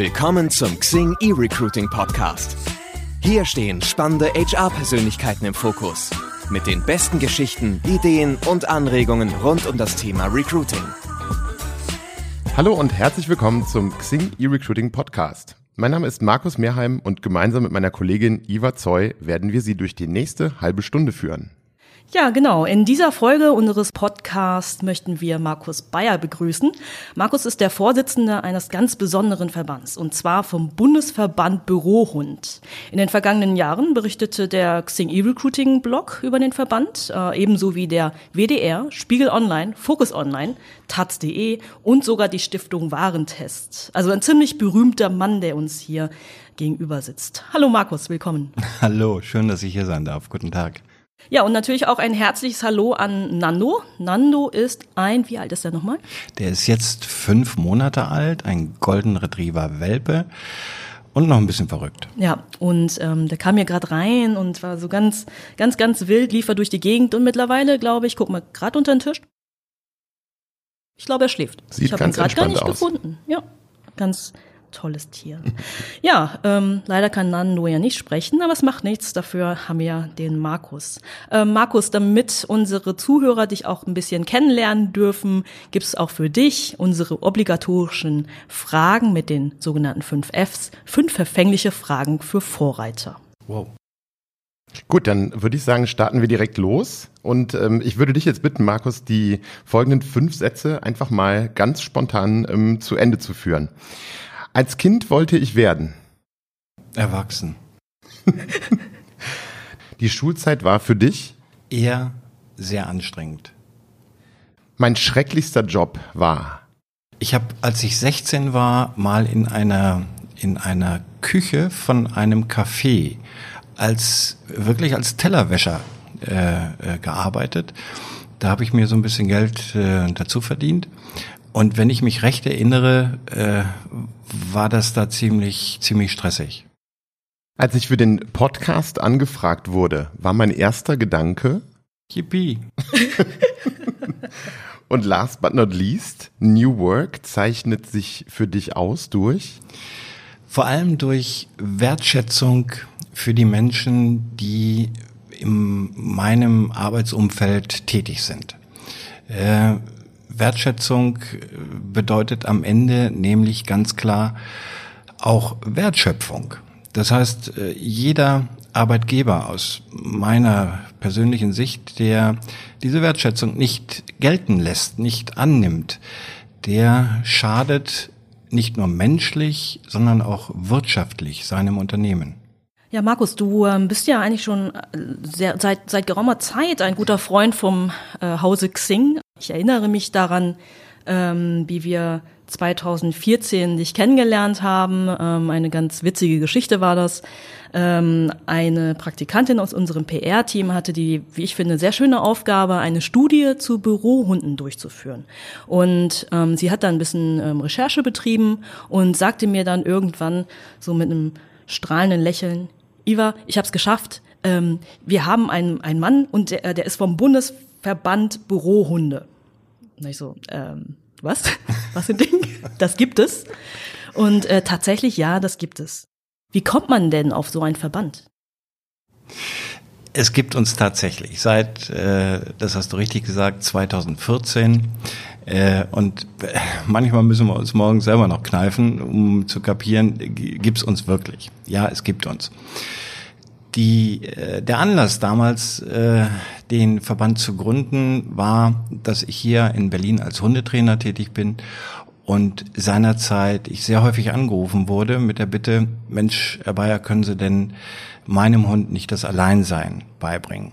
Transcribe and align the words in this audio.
Willkommen 0.00 0.48
zum 0.48 0.80
Xing 0.80 1.14
E-Recruiting 1.20 1.90
Podcast. 1.90 2.56
Hier 3.22 3.44
stehen 3.44 3.82
spannende 3.82 4.30
HR-Persönlichkeiten 4.32 5.44
im 5.44 5.52
Fokus. 5.52 6.08
Mit 6.48 6.66
den 6.66 6.82
besten 6.82 7.18
Geschichten, 7.18 7.82
Ideen 7.86 8.38
und 8.46 8.66
Anregungen 8.66 9.28
rund 9.28 9.66
um 9.66 9.76
das 9.76 9.96
Thema 9.96 10.28
Recruiting. 10.28 10.82
Hallo 12.56 12.72
und 12.72 12.94
herzlich 12.94 13.28
willkommen 13.28 13.66
zum 13.66 13.92
Xing 13.98 14.32
E-Recruiting 14.38 14.90
Podcast. 14.90 15.56
Mein 15.76 15.90
Name 15.90 16.06
ist 16.06 16.22
Markus 16.22 16.56
Mehrheim 16.56 17.00
und 17.04 17.20
gemeinsam 17.20 17.64
mit 17.64 17.72
meiner 17.72 17.90
Kollegin 17.90 18.40
Iva 18.48 18.74
Zoy 18.74 19.14
werden 19.20 19.52
wir 19.52 19.60
Sie 19.60 19.74
durch 19.74 19.94
die 19.94 20.06
nächste 20.06 20.62
halbe 20.62 20.80
Stunde 20.80 21.12
führen. 21.12 21.50
Ja, 22.12 22.30
genau. 22.30 22.64
In 22.64 22.84
dieser 22.84 23.12
Folge 23.12 23.52
unseres 23.52 23.92
Podcasts 23.92 24.82
möchten 24.82 25.20
wir 25.20 25.38
Markus 25.38 25.80
Bayer 25.80 26.18
begrüßen. 26.18 26.72
Markus 27.14 27.46
ist 27.46 27.60
der 27.60 27.70
Vorsitzende 27.70 28.42
eines 28.42 28.68
ganz 28.68 28.96
besonderen 28.96 29.48
Verbands, 29.48 29.96
und 29.96 30.12
zwar 30.12 30.42
vom 30.42 30.70
Bundesverband 30.70 31.66
Bürohund. 31.66 32.62
In 32.90 32.98
den 32.98 33.08
vergangenen 33.08 33.54
Jahren 33.54 33.94
berichtete 33.94 34.48
der 34.48 34.82
Xing 34.82 35.08
E-Recruiting 35.08 35.82
Blog 35.82 36.18
über 36.24 36.40
den 36.40 36.50
Verband, 36.50 37.12
äh, 37.14 37.40
ebenso 37.40 37.76
wie 37.76 37.86
der 37.86 38.12
WDR, 38.32 38.86
Spiegel 38.90 39.28
Online, 39.28 39.74
Focus 39.76 40.12
Online, 40.12 40.56
taz.de 40.88 41.60
und 41.84 42.04
sogar 42.04 42.26
die 42.26 42.40
Stiftung 42.40 42.90
Warentest. 42.90 43.92
Also 43.94 44.10
ein 44.10 44.20
ziemlich 44.20 44.58
berühmter 44.58 45.10
Mann, 45.10 45.40
der 45.40 45.54
uns 45.54 45.78
hier 45.78 46.10
gegenüber 46.56 47.02
sitzt. 47.02 47.44
Hallo 47.54 47.68
Markus, 47.68 48.10
willkommen. 48.10 48.52
Hallo, 48.80 49.20
schön, 49.20 49.46
dass 49.46 49.62
ich 49.62 49.72
hier 49.72 49.86
sein 49.86 50.04
darf. 50.04 50.28
Guten 50.28 50.50
Tag. 50.50 50.82
Ja, 51.28 51.42
und 51.42 51.52
natürlich 51.52 51.86
auch 51.86 51.98
ein 51.98 52.14
herzliches 52.14 52.62
Hallo 52.62 52.92
an 52.92 53.38
Nando. 53.38 53.82
Nando 53.98 54.48
ist 54.48 54.84
ein, 54.94 55.28
wie 55.28 55.38
alt 55.38 55.52
ist 55.52 55.64
er 55.64 55.70
nochmal? 55.70 55.98
Der 56.38 56.48
ist 56.50 56.66
jetzt 56.66 57.04
fünf 57.04 57.56
Monate 57.56 58.08
alt, 58.08 58.44
ein 58.44 58.74
Golden 58.80 59.16
Retriever 59.16 59.80
Welpe 59.80 60.24
und 61.12 61.28
noch 61.28 61.36
ein 61.36 61.46
bisschen 61.46 61.68
verrückt. 61.68 62.08
Ja, 62.16 62.44
und 62.58 62.98
ähm, 63.00 63.28
der 63.28 63.38
kam 63.38 63.56
hier 63.56 63.64
gerade 63.64 63.90
rein 63.90 64.36
und 64.36 64.62
war 64.62 64.78
so 64.78 64.88
ganz, 64.88 65.26
ganz, 65.56 65.76
ganz 65.76 66.06
wild, 66.06 66.32
lief 66.32 66.48
er 66.48 66.54
durch 66.54 66.70
die 66.70 66.80
Gegend 66.80 67.14
und 67.14 67.22
mittlerweile, 67.22 67.78
glaube 67.78 68.06
ich, 68.06 68.16
guck 68.16 68.28
mal, 68.28 68.42
gerade 68.52 68.78
unter 68.78 68.94
den 68.94 69.00
Tisch. 69.00 69.20
Ich 70.96 71.06
glaube, 71.06 71.24
er 71.24 71.28
schläft. 71.28 71.62
Sieht 71.70 71.86
ich 71.86 71.92
habe 71.92 72.04
ihn 72.04 72.12
gerade 72.12 72.34
gar 72.34 72.48
nicht 72.48 72.62
aus. 72.62 72.80
gefunden. 72.80 73.18
Ja, 73.26 73.42
ganz 73.96 74.32
tolles 74.70 75.10
Tier. 75.10 75.40
Ja, 76.02 76.38
ähm, 76.44 76.82
leider 76.86 77.10
kann 77.10 77.30
Nando 77.30 77.66
ja 77.66 77.78
nicht 77.78 77.98
sprechen, 77.98 78.42
aber 78.42 78.52
es 78.52 78.62
macht 78.62 78.84
nichts. 78.84 79.12
Dafür 79.12 79.68
haben 79.68 79.78
wir 79.78 80.08
den 80.18 80.38
Markus. 80.38 81.00
Ähm, 81.30 81.52
Markus, 81.52 81.90
damit 81.90 82.44
unsere 82.48 82.96
Zuhörer 82.96 83.46
dich 83.46 83.66
auch 83.66 83.86
ein 83.86 83.94
bisschen 83.94 84.24
kennenlernen 84.24 84.92
dürfen, 84.92 85.44
gibt 85.70 85.84
es 85.84 85.94
auch 85.94 86.10
für 86.10 86.30
dich 86.30 86.76
unsere 86.78 87.22
obligatorischen 87.22 88.28
Fragen 88.48 89.12
mit 89.12 89.30
den 89.30 89.52
sogenannten 89.58 90.02
fünf 90.02 90.30
Fs. 90.32 90.70
Fünf 90.84 91.12
verfängliche 91.12 91.70
Fragen 91.70 92.20
für 92.20 92.40
Vorreiter. 92.40 93.16
Wow. 93.46 93.68
Gut, 94.88 95.06
dann 95.06 95.42
würde 95.42 95.56
ich 95.56 95.64
sagen, 95.64 95.86
starten 95.86 96.20
wir 96.20 96.28
direkt 96.28 96.58
los. 96.58 97.08
Und 97.22 97.54
ähm, 97.54 97.80
ich 97.84 97.98
würde 97.98 98.12
dich 98.12 98.24
jetzt 98.24 98.42
bitten, 98.42 98.64
Markus, 98.64 99.04
die 99.04 99.40
folgenden 99.64 100.02
fünf 100.02 100.34
Sätze 100.34 100.82
einfach 100.82 101.10
mal 101.10 101.48
ganz 101.48 101.82
spontan 101.82 102.46
ähm, 102.48 102.80
zu 102.80 102.96
Ende 102.96 103.18
zu 103.18 103.34
führen. 103.34 103.68
Als 104.52 104.76
Kind 104.78 105.10
wollte 105.10 105.36
ich 105.36 105.54
werden. 105.54 105.94
Erwachsen. 106.96 107.54
Die 110.00 110.10
Schulzeit 110.10 110.64
war 110.64 110.80
für 110.80 110.96
dich? 110.96 111.34
Eher 111.70 112.12
sehr 112.56 112.88
anstrengend. 112.88 113.52
Mein 114.76 114.96
schrecklichster 114.96 115.62
Job 115.62 116.00
war? 116.14 116.62
Ich 117.20 117.32
habe, 117.34 117.46
als 117.60 117.82
ich 117.84 117.98
16 117.98 118.52
war, 118.52 118.92
mal 118.96 119.26
in 119.26 119.46
einer 119.46 120.06
in 120.36 120.56
einer 120.56 121.00
Küche 121.20 121.68
von 121.68 122.06
einem 122.06 122.44
Café 122.44 123.18
als 123.76 124.38
wirklich 124.46 124.94
als 124.94 125.16
Tellerwäscher 125.16 125.80
äh, 126.26 126.94
äh, 126.94 126.98
gearbeitet. 127.00 127.74
Da 128.38 128.48
habe 128.48 128.64
ich 128.64 128.72
mir 128.72 128.86
so 128.86 128.96
ein 128.96 129.02
bisschen 129.02 129.28
Geld 129.28 129.74
äh, 129.74 130.10
dazu 130.12 130.40
verdient 130.40 130.88
und 131.52 131.76
wenn 131.76 131.90
ich 131.90 132.02
mich 132.02 132.22
recht 132.22 132.46
erinnere, 132.46 133.18
äh, 133.26 133.64
war 134.52 134.68
das 134.68 134.92
da 134.92 135.08
ziemlich, 135.08 135.78
ziemlich 135.80 136.12
stressig. 136.12 136.66
Als 137.58 137.74
ich 137.74 137.88
für 137.88 137.96
den 137.96 138.20
Podcast 138.32 139.00
angefragt 139.00 139.70
wurde, 139.70 140.10
war 140.14 140.32
mein 140.32 140.50
erster 140.50 140.96
Gedanke. 140.96 141.62
Yippie. 142.10 142.58
Und 144.88 145.04
last 145.04 145.40
but 145.40 145.54
not 145.54 145.72
least, 145.72 146.32
New 146.40 146.78
Work 146.78 147.24
zeichnet 147.24 147.86
sich 147.86 148.24
für 148.28 148.48
dich 148.48 148.76
aus 148.76 149.08
durch? 149.08 149.60
Vor 150.48 150.66
allem 150.66 150.98
durch 150.98 151.48
Wertschätzung 151.58 152.72
für 153.12 153.32
die 153.32 153.44
Menschen, 153.44 154.36
die 154.36 154.90
in 155.38 155.92
meinem 155.94 156.72
Arbeitsumfeld 156.72 157.86
tätig 157.86 158.22
sind. 158.22 158.56
Äh, 159.28 159.76
Wertschätzung 160.40 161.18
bedeutet 161.92 162.46
am 162.46 162.64
Ende 162.64 163.10
nämlich 163.14 163.66
ganz 163.66 163.96
klar 163.96 164.34
auch 165.20 165.56
Wertschöpfung. 165.64 166.54
Das 166.92 167.10
heißt, 167.10 167.56
äh, 167.58 167.72
jeder 167.72 168.48
Arbeitgeber 168.72 169.48
aus 169.48 169.82
meiner 169.90 170.80
persönlichen 171.00 171.52
Sicht, 171.52 171.98
der 171.98 172.36
diese 172.82 173.02
Wertschätzung 173.02 173.56
nicht 173.56 174.04
gelten 174.20 174.60
lässt, 174.60 174.98
nicht 174.98 175.38
annimmt, 175.38 176.00
der 176.66 177.20
schadet 177.24 178.10
nicht 178.50 178.76
nur 178.76 178.86
menschlich, 178.86 179.80
sondern 179.86 180.22
auch 180.22 180.50
wirtschaftlich 180.54 181.46
seinem 181.46 181.78
Unternehmen. 181.78 182.34
Ja, 182.92 183.02
Markus, 183.02 183.36
du 183.36 183.66
ähm, 183.66 183.86
bist 183.86 184.08
ja 184.08 184.20
eigentlich 184.20 184.42
schon 184.42 184.74
äh, 184.74 184.80
sehr, 185.22 185.54
seit, 185.60 185.88
seit 185.88 186.08
geraumer 186.08 186.40
Zeit 186.40 186.82
ein 186.82 186.96
guter 186.96 187.18
Freund 187.18 187.54
vom 187.54 187.92
äh, 188.20 188.38
Hause 188.38 188.68
Xing. 188.68 189.20
Ich 189.40 189.50
erinnere 189.50 189.88
mich 189.88 190.12
daran, 190.12 190.56
ähm, 191.06 191.64
wie 191.66 191.82
wir 191.82 192.22
2014 192.50 193.76
dich 193.76 193.94
kennengelernt 193.94 194.62
haben. 194.62 195.08
Ähm, 195.18 195.50
eine 195.50 195.70
ganz 195.70 196.02
witzige 196.02 196.40
Geschichte 196.40 196.80
war 196.80 196.96
das. 196.96 197.22
Ähm, 197.72 198.32
eine 198.46 198.94
Praktikantin 198.94 199.60
aus 199.60 199.72
unserem 199.72 200.04
PR-Team 200.04 200.74
hatte 200.74 200.92
die, 200.92 201.22
wie 201.32 201.44
ich 201.44 201.54
finde, 201.54 201.78
sehr 201.78 201.92
schöne 201.92 202.20
Aufgabe, 202.20 202.76
eine 202.76 203.00
Studie 203.00 203.56
zu 203.56 203.78
Bürohunden 203.78 204.56
durchzuführen. 204.56 205.24
Und 205.66 206.26
ähm, 206.32 206.56
sie 206.56 206.70
hat 206.70 206.82
dann 206.82 206.96
ein 206.96 206.98
bisschen 206.98 207.40
ähm, 207.40 207.60
Recherche 207.60 208.02
betrieben 208.02 208.64
und 208.88 209.16
sagte 209.16 209.46
mir 209.46 209.64
dann 209.64 209.84
irgendwann 209.84 210.46
so 210.80 210.92
mit 210.92 211.10
einem 211.10 211.32
strahlenden 211.66 212.20
Lächeln, 212.20 212.68
Iva, 213.04 213.34
ich 213.46 213.56
habe 213.56 213.64
es 213.64 213.72
geschafft. 213.72 214.22
Ähm, 214.42 214.80
wir 215.06 215.24
haben 215.26 215.50
einen, 215.50 215.80
einen 215.82 216.00
Mann 216.00 216.26
und 216.30 216.50
der, 216.50 216.74
der 216.74 216.84
ist 216.84 216.96
vom 216.96 217.16
Bundesverband 217.16 218.48
Bürohunde. 218.48 219.26
Und 220.00 220.06
ich 220.06 220.16
so, 220.16 220.36
ähm, 220.48 220.96
was? 221.22 221.42
Was 221.94 222.06
für 222.06 222.14
ein 222.14 222.18
Ding? 222.18 222.46
Das 222.78 222.96
gibt 222.96 223.18
es. 223.18 223.44
Und 224.14 224.46
äh, 224.46 224.62
tatsächlich, 224.62 225.16
ja, 225.16 225.40
das 225.40 225.58
gibt 225.58 225.80
es. 225.80 226.08
Wie 226.52 226.62
kommt 226.62 226.88
man 226.88 227.10
denn 227.10 227.32
auf 227.32 227.48
so 227.50 227.62
einen 227.62 227.76
Verband? 227.76 228.24
Es 230.12 230.32
gibt 230.32 230.56
uns 230.56 230.74
tatsächlich 230.74 231.40
seit, 231.40 231.90
äh, 231.90 232.40
das 232.58 232.74
hast 232.74 232.92
du 232.92 232.96
richtig 232.96 233.24
gesagt, 233.24 233.62
2014. 233.62 234.88
Äh, 235.46 235.84
und 235.90 236.26
äh, 236.42 236.58
manchmal 236.86 237.22
müssen 237.22 237.46
wir 237.46 237.56
uns 237.56 237.74
morgens 237.74 238.04
selber 238.04 238.26
noch 238.26 238.42
kneifen, 238.42 239.00
um 239.00 239.46
zu 239.46 239.60
kapieren, 239.60 240.16
gibt's 240.34 240.82
uns 240.82 241.06
wirklich. 241.06 241.50
Ja, 241.66 241.86
es 241.88 242.02
gibt 242.02 242.26
uns. 242.26 242.50
Die, 243.74 244.24
äh, 244.24 244.62
der 244.62 244.78
Anlass 244.78 245.20
damals, 245.20 245.80
äh, 245.80 246.26
den 246.70 247.00
Verband 247.00 247.38
zu 247.38 247.56
gründen, 247.56 248.36
war, 248.36 248.84
dass 248.90 249.22
ich 249.22 249.36
hier 249.36 249.72
in 249.74 249.90
Berlin 249.90 250.20
als 250.20 250.42
Hundetrainer 250.42 250.98
tätig 250.98 251.32
bin 251.32 251.56
und 252.24 252.64
seinerzeit 252.76 253.68
ich 253.68 253.84
sehr 253.84 254.02
häufig 254.02 254.32
angerufen 254.32 254.88
wurde 254.88 255.18
mit 255.18 255.38
der 255.38 255.46
Bitte, 255.46 255.88
Mensch, 256.08 256.60
Herr 256.64 256.74
Bayer, 256.74 256.98
können 256.98 257.24
Sie 257.24 257.36
denn 257.36 257.72
meinem 258.26 258.68
Hund 258.68 258.92
nicht 258.92 259.10
das 259.10 259.24
Alleinsein 259.24 260.04
beibringen? 260.18 260.72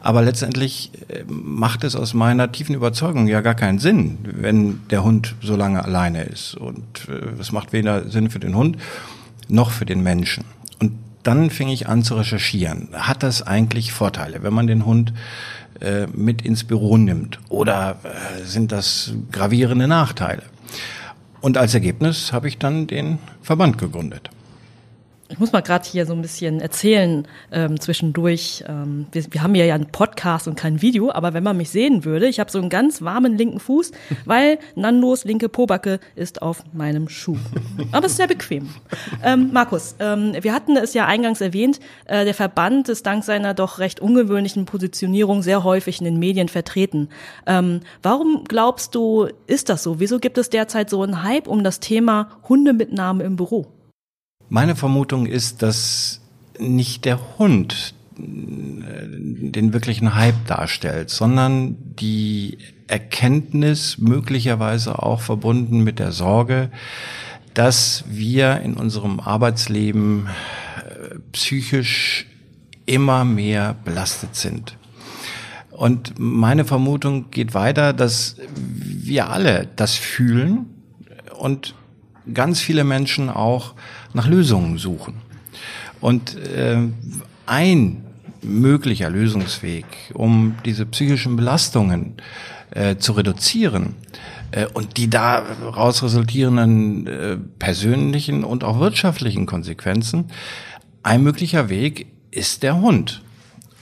Aber 0.00 0.22
letztendlich 0.22 0.92
äh, 1.08 1.24
macht 1.28 1.84
es 1.84 1.96
aus 1.96 2.14
meiner 2.14 2.52
tiefen 2.52 2.74
Überzeugung 2.74 3.26
ja 3.26 3.40
gar 3.40 3.54
keinen 3.54 3.78
Sinn, 3.78 4.18
wenn 4.22 4.80
der 4.90 5.02
Hund 5.02 5.34
so 5.40 5.56
lange 5.56 5.84
alleine 5.84 6.22
ist. 6.22 6.54
Und 6.54 7.08
äh, 7.08 7.40
es 7.40 7.52
macht 7.52 7.72
weder 7.72 8.08
Sinn 8.08 8.30
für 8.30 8.38
den 8.38 8.54
Hund 8.54 8.76
noch 9.48 9.70
für 9.70 9.86
den 9.86 10.02
Menschen. 10.02 10.44
Dann 11.28 11.50
fing 11.50 11.68
ich 11.68 11.86
an 11.90 12.02
zu 12.02 12.14
recherchieren. 12.14 12.88
Hat 12.94 13.22
das 13.22 13.42
eigentlich 13.42 13.92
Vorteile, 13.92 14.42
wenn 14.42 14.54
man 14.54 14.66
den 14.66 14.86
Hund 14.86 15.12
äh, 15.78 16.06
mit 16.06 16.40
ins 16.40 16.64
Büro 16.64 16.96
nimmt? 16.96 17.38
Oder 17.50 17.98
äh, 18.02 18.44
sind 18.44 18.72
das 18.72 19.12
gravierende 19.30 19.88
Nachteile? 19.88 20.42
Und 21.42 21.58
als 21.58 21.74
Ergebnis 21.74 22.32
habe 22.32 22.48
ich 22.48 22.56
dann 22.56 22.86
den 22.86 23.18
Verband 23.42 23.76
gegründet. 23.76 24.30
Ich 25.30 25.38
muss 25.38 25.52
mal 25.52 25.60
gerade 25.60 25.86
hier 25.86 26.06
so 26.06 26.14
ein 26.14 26.22
bisschen 26.22 26.60
erzählen 26.60 27.28
ähm, 27.52 27.78
zwischendurch. 27.78 28.64
Ähm, 28.66 29.06
wir, 29.12 29.24
wir 29.30 29.42
haben 29.42 29.54
ja 29.54 29.64
ja 29.64 29.74
einen 29.74 29.92
Podcast 29.92 30.48
und 30.48 30.56
kein 30.56 30.80
Video, 30.80 31.10
aber 31.12 31.34
wenn 31.34 31.42
man 31.42 31.56
mich 31.56 31.68
sehen 31.68 32.04
würde, 32.04 32.28
ich 32.28 32.40
habe 32.40 32.50
so 32.50 32.58
einen 32.58 32.70
ganz 32.70 33.02
warmen 33.02 33.36
linken 33.36 33.60
Fuß, 33.60 33.92
weil 34.24 34.58
Nandos 34.74 35.24
linke 35.24 35.48
Pobacke 35.48 36.00
ist 36.16 36.40
auf 36.40 36.64
meinem 36.72 37.08
Schuh. 37.08 37.36
Aber 37.92 38.06
es 38.06 38.12
ist 38.12 38.16
sehr 38.16 38.26
bequem. 38.26 38.70
Ähm, 39.22 39.50
Markus, 39.52 39.96
ähm, 40.00 40.34
wir 40.40 40.54
hatten 40.54 40.76
es 40.76 40.94
ja 40.94 41.06
eingangs 41.06 41.42
erwähnt, 41.42 41.78
äh, 42.06 42.24
der 42.24 42.34
Verband 42.34 42.88
ist 42.88 43.04
dank 43.04 43.22
seiner 43.22 43.52
doch 43.52 43.78
recht 43.78 44.00
ungewöhnlichen 44.00 44.64
Positionierung 44.64 45.42
sehr 45.42 45.62
häufig 45.62 45.98
in 45.98 46.06
den 46.06 46.18
Medien 46.18 46.48
vertreten. 46.48 47.10
Ähm, 47.46 47.80
warum 48.02 48.44
glaubst 48.44 48.94
du, 48.94 49.28
ist 49.46 49.68
das 49.68 49.82
so? 49.82 50.00
Wieso 50.00 50.18
gibt 50.18 50.38
es 50.38 50.48
derzeit 50.48 50.88
so 50.88 51.02
einen 51.02 51.22
Hype 51.22 51.48
um 51.48 51.64
das 51.64 51.80
Thema 51.80 52.30
Hundemitnahme 52.48 53.24
im 53.24 53.36
Büro? 53.36 53.66
Meine 54.50 54.76
Vermutung 54.76 55.26
ist, 55.26 55.62
dass 55.62 56.20
nicht 56.58 57.04
der 57.04 57.38
Hund 57.38 57.94
äh, 58.16 58.22
den 58.22 59.72
wirklichen 59.72 60.14
Hype 60.14 60.46
darstellt, 60.46 61.10
sondern 61.10 61.76
die 61.96 62.58
Erkenntnis 62.86 63.98
möglicherweise 63.98 65.02
auch 65.02 65.20
verbunden 65.20 65.84
mit 65.84 65.98
der 65.98 66.12
Sorge, 66.12 66.70
dass 67.52 68.04
wir 68.08 68.60
in 68.60 68.74
unserem 68.74 69.20
Arbeitsleben 69.20 70.26
äh, 70.26 71.18
psychisch 71.32 72.26
immer 72.86 73.24
mehr 73.24 73.76
belastet 73.84 74.34
sind. 74.34 74.78
Und 75.70 76.14
meine 76.18 76.64
Vermutung 76.64 77.30
geht 77.30 77.54
weiter, 77.54 77.92
dass 77.92 78.36
wir 78.56 79.28
alle 79.28 79.68
das 79.76 79.94
fühlen 79.94 80.66
und 81.38 81.74
ganz 82.32 82.60
viele 82.60 82.84
Menschen 82.84 83.30
auch 83.30 83.74
nach 84.14 84.26
Lösungen 84.26 84.78
suchen. 84.78 85.14
Und 86.00 86.36
äh, 86.36 86.78
ein 87.46 88.04
möglicher 88.42 89.10
Lösungsweg, 89.10 89.84
um 90.14 90.56
diese 90.64 90.86
psychischen 90.86 91.36
Belastungen 91.36 92.14
äh, 92.70 92.96
zu 92.96 93.12
reduzieren 93.12 93.96
äh, 94.52 94.66
und 94.66 94.96
die 94.96 95.10
daraus 95.10 96.02
resultierenden 96.02 97.06
äh, 97.06 97.36
persönlichen 97.58 98.44
und 98.44 98.64
auch 98.64 98.78
wirtschaftlichen 98.78 99.46
Konsequenzen, 99.46 100.26
ein 101.02 101.22
möglicher 101.22 101.68
Weg 101.68 102.06
ist 102.30 102.62
der 102.62 102.76
Hund. 102.80 103.22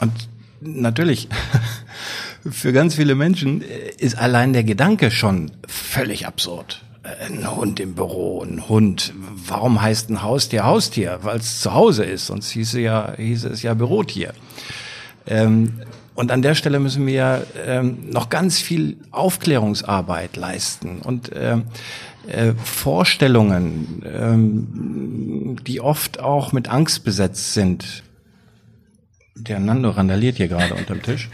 Und 0.01 0.13
natürlich, 0.61 1.29
für 2.51 2.73
ganz 2.73 2.95
viele 2.95 3.15
Menschen 3.15 3.63
äh, 3.63 3.91
ist 3.99 4.17
allein 4.17 4.53
der 4.53 4.65
Gedanke 4.65 5.11
schon 5.11 5.51
völlig 5.67 6.27
absurd 6.27 6.86
ein 7.21 7.57
Hund 7.57 7.81
im 7.81 7.95
Büro, 7.95 8.43
ein 8.43 8.69
Hund. 8.69 9.13
Warum 9.47 9.81
heißt 9.81 10.11
ein 10.11 10.23
Haustier 10.23 10.65
Haustier? 10.65 11.21
Weil 11.23 11.39
es 11.39 11.61
zu 11.61 11.73
Hause 11.73 12.05
ist, 12.05 12.27
sonst 12.27 12.51
hieße, 12.51 12.81
ja, 12.81 13.15
hieße 13.17 13.49
es 13.49 13.63
ja 13.63 13.75
Bürotier. 13.75 14.33
Ähm, 15.27 15.81
und 16.15 16.33
an 16.33 16.41
der 16.41 16.55
Stelle 16.55 16.81
müssen 16.81 17.07
wir 17.07 17.47
ähm, 17.67 18.11
noch 18.11 18.31
ganz 18.31 18.59
viel 18.59 18.97
Aufklärungsarbeit 19.11 20.37
leisten 20.37 21.01
und 21.03 21.31
ähm, 21.35 21.65
äh, 22.27 22.55
Vorstellungen, 22.55 24.03
ähm, 24.05 25.57
die 25.67 25.81
oft 25.81 26.21
auch 26.21 26.53
mit 26.53 26.69
Angst 26.69 27.05
besetzt 27.05 27.53
sind. 27.53 28.03
Der 29.35 29.61
Nando 29.61 29.91
randaliert 29.91 30.39
hier 30.39 30.49
gerade 30.49 30.75
unterm 30.75 31.03
Tisch. 31.03 31.29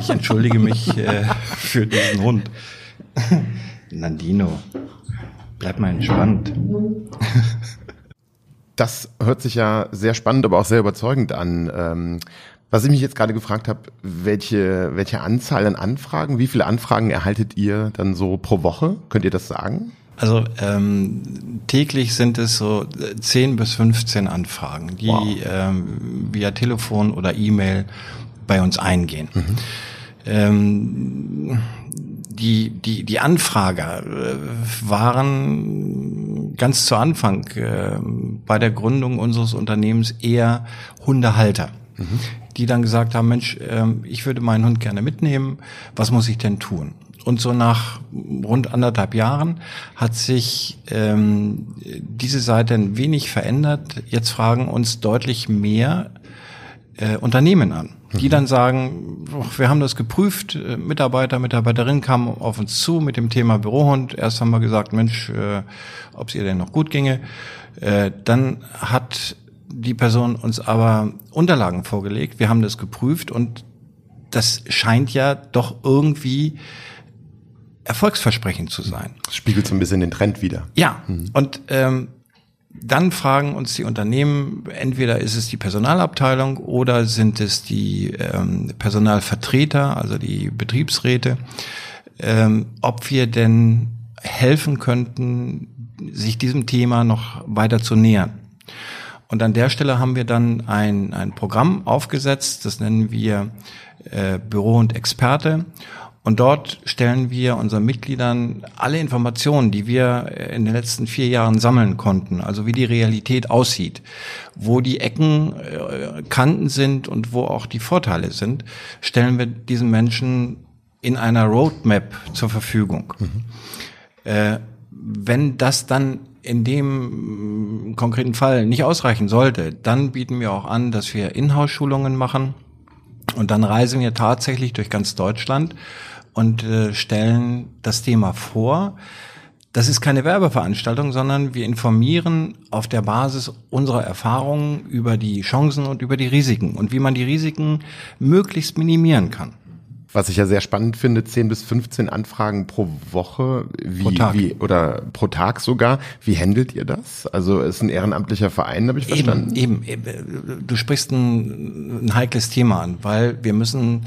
Ich 0.00 0.10
entschuldige 0.10 0.58
mich 0.58 0.96
äh, 0.98 1.22
für 1.56 1.86
diesen 1.86 2.20
Hund. 2.20 2.50
Nandino. 3.90 4.58
Bleib 5.58 5.78
mal 5.78 5.90
entspannt. 5.90 6.52
Das 8.76 9.10
hört 9.20 9.42
sich 9.42 9.56
ja 9.56 9.88
sehr 9.90 10.14
spannend, 10.14 10.44
aber 10.44 10.60
auch 10.60 10.64
sehr 10.64 10.78
überzeugend 10.78 11.32
an. 11.32 11.68
Ähm, 11.74 12.20
was 12.70 12.84
ich 12.84 12.90
mich 12.90 13.00
jetzt 13.00 13.16
gerade 13.16 13.34
gefragt 13.34 13.66
habe, 13.66 13.80
welche, 14.02 14.94
welche 14.94 15.20
Anzahl 15.20 15.66
an 15.66 15.74
Anfragen, 15.74 16.38
wie 16.38 16.46
viele 16.46 16.64
Anfragen 16.64 17.10
erhaltet 17.10 17.56
ihr 17.56 17.90
dann 17.94 18.14
so 18.14 18.36
pro 18.36 18.62
Woche? 18.62 18.94
Könnt 19.08 19.24
ihr 19.24 19.32
das 19.32 19.48
sagen? 19.48 19.90
Also 20.16 20.44
ähm, 20.60 21.22
täglich 21.66 22.14
sind 22.14 22.38
es 22.38 22.56
so 22.56 22.84
10 23.20 23.56
bis 23.56 23.74
15 23.74 24.28
Anfragen, 24.28 24.96
die 24.96 25.08
wow. 25.08 25.26
ähm, 25.44 26.28
via 26.32 26.52
Telefon 26.52 27.12
oder 27.12 27.34
E-Mail 27.34 27.84
bei 28.46 28.62
uns 28.62 28.78
eingehen. 28.78 29.28
Mhm. 29.34 29.56
Ähm, 30.26 31.58
die, 32.38 32.70
die, 32.70 33.04
die 33.04 33.20
Anfrager 33.20 34.02
äh, 34.02 34.36
waren 34.82 36.56
ganz 36.56 36.86
zu 36.86 36.96
Anfang 36.96 37.46
äh, 37.56 37.98
bei 38.46 38.58
der 38.58 38.70
Gründung 38.70 39.18
unseres 39.18 39.54
Unternehmens 39.54 40.12
eher 40.12 40.64
Hundehalter. 41.04 41.70
Mhm. 41.96 42.20
Die 42.56 42.66
dann 42.66 42.82
gesagt 42.82 43.14
haben, 43.14 43.28
Mensch, 43.28 43.56
äh, 43.56 43.84
ich 44.04 44.26
würde 44.26 44.40
meinen 44.40 44.64
Hund 44.64 44.80
gerne 44.80 45.02
mitnehmen, 45.02 45.58
was 45.96 46.10
muss 46.10 46.28
ich 46.28 46.38
denn 46.38 46.58
tun? 46.58 46.94
Und 47.24 47.40
so 47.40 47.52
nach 47.52 48.00
rund 48.44 48.72
anderthalb 48.72 49.14
Jahren 49.14 49.60
hat 49.96 50.14
sich 50.14 50.78
ähm, 50.90 51.74
diese 51.84 52.40
Seite 52.40 52.74
ein 52.74 52.96
wenig 52.96 53.30
verändert. 53.30 54.02
Jetzt 54.06 54.30
fragen 54.30 54.68
uns 54.68 55.00
deutlich 55.00 55.48
mehr 55.48 56.10
äh, 56.98 57.16
Unternehmen 57.16 57.72
an 57.72 57.98
die 58.12 58.28
dann 58.28 58.46
sagen, 58.46 59.24
wir 59.56 59.68
haben 59.68 59.80
das 59.80 59.94
geprüft, 59.96 60.54
äh, 60.54 60.76
Mitarbeiter, 60.76 61.38
Mitarbeiterin 61.38 62.00
kamen 62.00 62.28
auf 62.28 62.58
uns 62.58 62.80
zu 62.80 63.00
mit 63.00 63.16
dem 63.16 63.28
Thema 63.28 63.58
Bürohund. 63.58 64.14
Erst 64.14 64.40
haben 64.40 64.50
wir 64.50 64.60
gesagt, 64.60 64.92
Mensch, 64.92 65.30
äh, 65.30 65.62
ob 66.14 66.28
es 66.28 66.34
ihr 66.34 66.44
denn 66.44 66.56
noch 66.56 66.72
gut 66.72 66.90
ginge. 66.90 67.20
Äh, 67.80 68.10
dann 68.24 68.64
hat 68.72 69.36
die 69.70 69.94
Person 69.94 70.36
uns 70.36 70.60
aber 70.60 71.12
Unterlagen 71.30 71.84
vorgelegt. 71.84 72.38
Wir 72.38 72.48
haben 72.48 72.62
das 72.62 72.78
geprüft 72.78 73.30
und 73.30 73.64
das 74.30 74.62
scheint 74.68 75.12
ja 75.12 75.34
doch 75.34 75.76
irgendwie 75.82 76.58
erfolgsversprechend 77.84 78.70
zu 78.70 78.82
sein. 78.82 79.14
Das 79.24 79.36
spiegelt 79.36 79.66
so 79.66 79.74
ein 79.74 79.78
bisschen 79.78 80.00
den 80.00 80.10
Trend 80.10 80.42
wieder. 80.42 80.66
Ja, 80.74 81.02
mhm. 81.06 81.30
und 81.32 81.60
ähm, 81.68 82.08
dann 82.82 83.12
fragen 83.12 83.54
uns 83.54 83.74
die 83.74 83.84
Unternehmen, 83.84 84.64
entweder 84.74 85.18
ist 85.18 85.36
es 85.36 85.48
die 85.48 85.56
Personalabteilung 85.56 86.58
oder 86.58 87.06
sind 87.06 87.40
es 87.40 87.62
die 87.62 88.10
ähm, 88.10 88.72
Personalvertreter, 88.78 89.96
also 89.96 90.18
die 90.18 90.50
Betriebsräte, 90.50 91.38
ähm, 92.18 92.66
ob 92.80 93.10
wir 93.10 93.26
denn 93.26 93.88
helfen 94.20 94.78
könnten, 94.78 95.68
sich 96.12 96.38
diesem 96.38 96.66
Thema 96.66 97.04
noch 97.04 97.44
weiter 97.46 97.80
zu 97.80 97.96
nähern. 97.96 98.32
Und 99.28 99.42
an 99.42 99.52
der 99.52 99.68
Stelle 99.68 99.98
haben 99.98 100.16
wir 100.16 100.24
dann 100.24 100.66
ein, 100.66 101.12
ein 101.12 101.34
Programm 101.34 101.86
aufgesetzt, 101.86 102.64
das 102.64 102.80
nennen 102.80 103.10
wir 103.10 103.50
äh, 104.10 104.38
Büro 104.38 104.78
und 104.78 104.96
Experte. 104.96 105.66
Und 106.22 106.40
dort 106.40 106.80
stellen 106.84 107.30
wir 107.30 107.56
unseren 107.56 107.84
Mitgliedern 107.84 108.64
alle 108.76 108.98
Informationen, 108.98 109.70
die 109.70 109.86
wir 109.86 110.50
in 110.50 110.64
den 110.64 110.74
letzten 110.74 111.06
vier 111.06 111.28
Jahren 111.28 111.58
sammeln 111.58 111.96
konnten, 111.96 112.40
also 112.40 112.66
wie 112.66 112.72
die 112.72 112.84
Realität 112.84 113.50
aussieht, 113.50 114.02
wo 114.54 114.80
die 114.80 115.00
Ecken, 115.00 115.54
äh, 115.56 116.22
Kanten 116.28 116.68
sind 116.68 117.08
und 117.08 117.32
wo 117.32 117.44
auch 117.44 117.66
die 117.66 117.78
Vorteile 117.78 118.30
sind, 118.30 118.64
stellen 119.00 119.38
wir 119.38 119.46
diesen 119.46 119.90
Menschen 119.90 120.58
in 121.00 121.16
einer 121.16 121.44
Roadmap 121.44 122.14
zur 122.34 122.50
Verfügung. 122.50 123.14
Mhm. 123.18 123.44
Äh, 124.24 124.58
wenn 124.90 125.56
das 125.56 125.86
dann 125.86 126.20
in 126.42 126.64
dem 126.64 127.94
konkreten 127.96 128.34
Fall 128.34 128.66
nicht 128.66 128.84
ausreichen 128.84 129.28
sollte, 129.28 129.72
dann 129.72 130.12
bieten 130.12 130.40
wir 130.40 130.52
auch 130.52 130.64
an, 130.64 130.92
dass 130.92 131.14
wir 131.14 131.36
Inhouse-Schulungen 131.36 132.16
machen. 132.16 132.54
Und 133.36 133.50
dann 133.50 133.64
reisen 133.64 134.00
wir 134.00 134.14
tatsächlich 134.14 134.72
durch 134.72 134.90
ganz 134.90 135.14
Deutschland 135.14 135.74
und 136.38 136.62
äh, 136.62 136.94
stellen 136.94 137.66
das 137.82 138.02
Thema 138.02 138.32
vor. 138.32 138.96
Das 139.72 139.88
ist 139.88 140.00
keine 140.00 140.22
Werbeveranstaltung, 140.22 141.10
sondern 141.10 141.52
wir 141.52 141.66
informieren 141.66 142.54
auf 142.70 142.86
der 142.86 143.02
Basis 143.02 143.50
unserer 143.70 144.04
Erfahrungen 144.04 144.86
über 144.88 145.16
die 145.16 145.40
Chancen 145.40 145.84
und 145.84 146.00
über 146.00 146.16
die 146.16 146.28
Risiken 146.28 146.76
und 146.76 146.92
wie 146.92 147.00
man 147.00 147.14
die 147.14 147.24
Risiken 147.24 147.80
möglichst 148.20 148.78
minimieren 148.78 149.30
kann. 149.32 149.54
Was 150.12 150.28
ich 150.28 150.36
ja 150.36 150.46
sehr 150.46 150.60
spannend 150.60 150.96
finde, 150.96 151.24
10 151.24 151.48
bis 151.48 151.64
15 151.64 152.08
Anfragen 152.08 152.68
pro 152.68 152.88
Woche, 153.10 153.66
wie, 153.84 154.04
pro 154.04 154.10
Tag. 154.12 154.34
wie 154.34 154.54
oder 154.60 155.02
pro 155.12 155.26
Tag 155.26 155.60
sogar. 155.60 155.98
Wie 156.20 156.38
handelt 156.38 156.72
ihr 156.72 156.84
das? 156.84 157.26
Also 157.26 157.60
es 157.62 157.76
ist 157.76 157.82
ein 157.82 157.88
ehrenamtlicher 157.88 158.50
Verein, 158.50 158.88
habe 158.88 159.00
ich 159.00 159.08
verstanden. 159.08 159.56
Eben, 159.56 159.82
eben. 159.82 160.64
Du 160.64 160.76
sprichst 160.76 161.10
ein, 161.10 162.06
ein 162.06 162.14
heikles 162.14 162.48
Thema 162.48 162.80
an, 162.80 162.98
weil 163.02 163.42
wir 163.42 163.52
müssen 163.52 164.02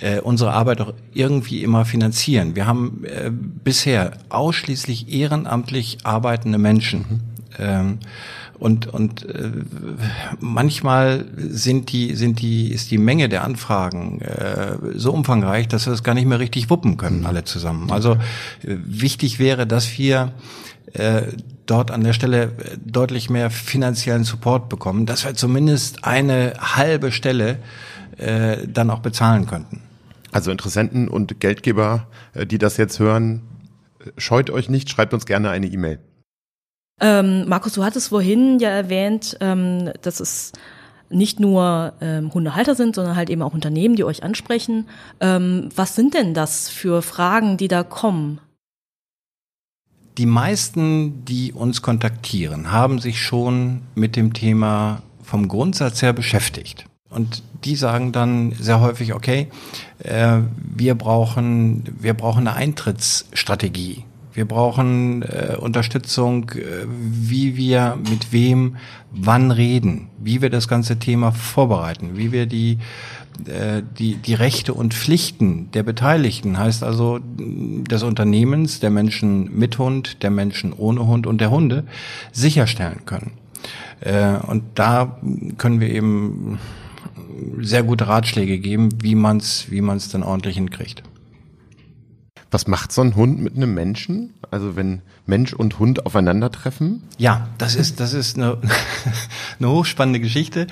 äh, 0.00 0.20
unsere 0.20 0.52
Arbeit 0.52 0.80
auch 0.80 0.94
irgendwie 1.12 1.62
immer 1.62 1.84
finanzieren. 1.84 2.56
Wir 2.56 2.66
haben 2.66 3.04
äh, 3.04 3.30
bisher 3.30 4.12
ausschließlich 4.28 5.12
ehrenamtlich 5.12 5.98
arbeitende 6.04 6.58
Menschen. 6.58 6.98
Mhm. 6.98 7.20
Ähm, 7.58 7.98
und 8.58 8.86
und 8.86 9.28
äh, 9.28 9.50
manchmal 10.38 11.24
sind 11.36 11.90
die 11.90 12.14
sind 12.14 12.40
die 12.40 12.70
ist 12.70 12.92
die 12.92 12.98
Menge 12.98 13.28
der 13.28 13.42
Anfragen 13.42 14.20
äh, 14.20 14.76
so 14.94 15.12
umfangreich, 15.12 15.66
dass 15.66 15.86
wir 15.86 15.90
das 15.90 16.04
gar 16.04 16.14
nicht 16.14 16.26
mehr 16.26 16.38
richtig 16.38 16.70
wuppen 16.70 16.96
können 16.96 17.26
alle 17.26 17.42
zusammen. 17.42 17.90
Also 17.90 18.12
äh, 18.12 18.18
wichtig 18.84 19.40
wäre, 19.40 19.66
dass 19.66 19.98
wir 19.98 20.32
äh, 20.92 21.22
dort 21.66 21.90
an 21.90 22.04
der 22.04 22.12
Stelle 22.12 22.42
äh, 22.44 22.50
deutlich 22.84 23.30
mehr 23.30 23.50
finanziellen 23.50 24.22
Support 24.22 24.68
bekommen, 24.68 25.06
dass 25.06 25.24
wir 25.24 25.34
zumindest 25.34 26.04
eine 26.04 26.54
halbe 26.60 27.10
Stelle 27.10 27.58
äh, 28.18 28.66
dann 28.66 28.90
auch 28.90 29.00
bezahlen 29.00 29.46
könnten. 29.46 29.80
Also 30.32 30.50
Interessenten 30.50 31.08
und 31.08 31.40
Geldgeber, 31.40 32.06
äh, 32.34 32.46
die 32.46 32.58
das 32.58 32.76
jetzt 32.76 32.98
hören, 32.98 33.42
scheut 34.16 34.50
euch 34.50 34.68
nicht, 34.68 34.90
schreibt 34.90 35.14
uns 35.14 35.26
gerne 35.26 35.50
eine 35.50 35.66
E-Mail. 35.66 35.98
Ähm, 37.00 37.48
Markus, 37.48 37.72
du 37.74 37.84
hattest 37.84 38.08
vorhin 38.08 38.58
ja 38.58 38.68
erwähnt, 38.68 39.36
ähm, 39.40 39.90
dass 40.02 40.20
es 40.20 40.52
nicht 41.10 41.40
nur 41.40 41.92
ähm, 42.00 42.32
Hundehalter 42.32 42.74
sind, 42.74 42.94
sondern 42.94 43.16
halt 43.16 43.28
eben 43.28 43.42
auch 43.42 43.54
Unternehmen, 43.54 43.96
die 43.96 44.04
euch 44.04 44.22
ansprechen. 44.22 44.88
Ähm, 45.20 45.68
was 45.74 45.94
sind 45.94 46.14
denn 46.14 46.32
das 46.32 46.68
für 46.68 47.02
Fragen, 47.02 47.56
die 47.56 47.68
da 47.68 47.82
kommen? 47.82 48.40
Die 50.18 50.26
meisten, 50.26 51.24
die 51.24 51.52
uns 51.52 51.82
kontaktieren, 51.82 52.70
haben 52.70 52.98
sich 52.98 53.20
schon 53.20 53.82
mit 53.94 54.16
dem 54.16 54.32
Thema 54.32 55.02
vom 55.22 55.48
Grundsatz 55.48 56.02
her 56.02 56.12
beschäftigt. 56.12 56.86
Und 57.14 57.42
die 57.64 57.76
sagen 57.76 58.12
dann 58.12 58.52
sehr 58.52 58.80
häufig, 58.80 59.14
okay, 59.14 59.48
äh, 59.98 60.38
wir 60.56 60.94
brauchen, 60.94 61.84
wir 62.00 62.14
brauchen 62.14 62.46
eine 62.46 62.56
Eintrittsstrategie. 62.56 64.04
Wir 64.34 64.46
brauchen 64.46 65.22
äh, 65.22 65.56
Unterstützung, 65.60 66.50
äh, 66.50 66.86
wie 66.88 67.56
wir 67.56 67.98
mit 68.08 68.32
wem 68.32 68.76
wann 69.10 69.50
reden, 69.50 70.08
wie 70.18 70.40
wir 70.40 70.48
das 70.48 70.68
ganze 70.68 70.98
Thema 70.98 71.32
vorbereiten, 71.32 72.16
wie 72.16 72.32
wir 72.32 72.46
die 72.46 72.78
äh, 73.46 73.82
die, 73.98 74.16
die 74.16 74.34
Rechte 74.34 74.74
und 74.74 74.94
Pflichten 74.94 75.70
der 75.72 75.82
Beteiligten, 75.82 76.58
heißt 76.58 76.82
also 76.82 77.18
des 77.18 78.02
Unternehmens, 78.02 78.80
der 78.80 78.90
Menschen 78.90 79.58
mit 79.58 79.78
Hund, 79.78 80.22
der 80.22 80.30
Menschen 80.30 80.72
ohne 80.72 81.06
Hund 81.06 81.26
und 81.26 81.40
der 81.40 81.50
Hunde, 81.50 81.84
sicherstellen 82.30 83.04
können. 83.06 83.32
Äh, 84.00 84.36
und 84.46 84.62
da 84.74 85.18
können 85.56 85.80
wir 85.80 85.90
eben 85.90 86.58
sehr 87.60 87.82
gute 87.82 88.08
Ratschläge 88.08 88.58
geben, 88.58 88.90
wie 89.02 89.14
man 89.14 89.38
es 89.38 89.70
wie 89.70 89.80
man's 89.80 90.08
dann 90.08 90.22
ordentlich 90.22 90.56
hinkriegt. 90.56 91.02
Was 92.50 92.66
macht 92.66 92.92
so 92.92 93.00
ein 93.00 93.16
Hund 93.16 93.40
mit 93.40 93.56
einem 93.56 93.72
Menschen? 93.72 94.34
Also 94.50 94.76
wenn 94.76 95.00
Mensch 95.24 95.54
und 95.54 95.78
Hund 95.78 96.04
aufeinandertreffen? 96.04 97.02
Ja, 97.16 97.48
das 97.56 97.74
ist, 97.74 97.98
das 97.98 98.12
ist 98.12 98.36
eine, 98.36 98.58
eine 99.58 99.70
hochspannende 99.70 100.20
Geschichte. 100.20 100.66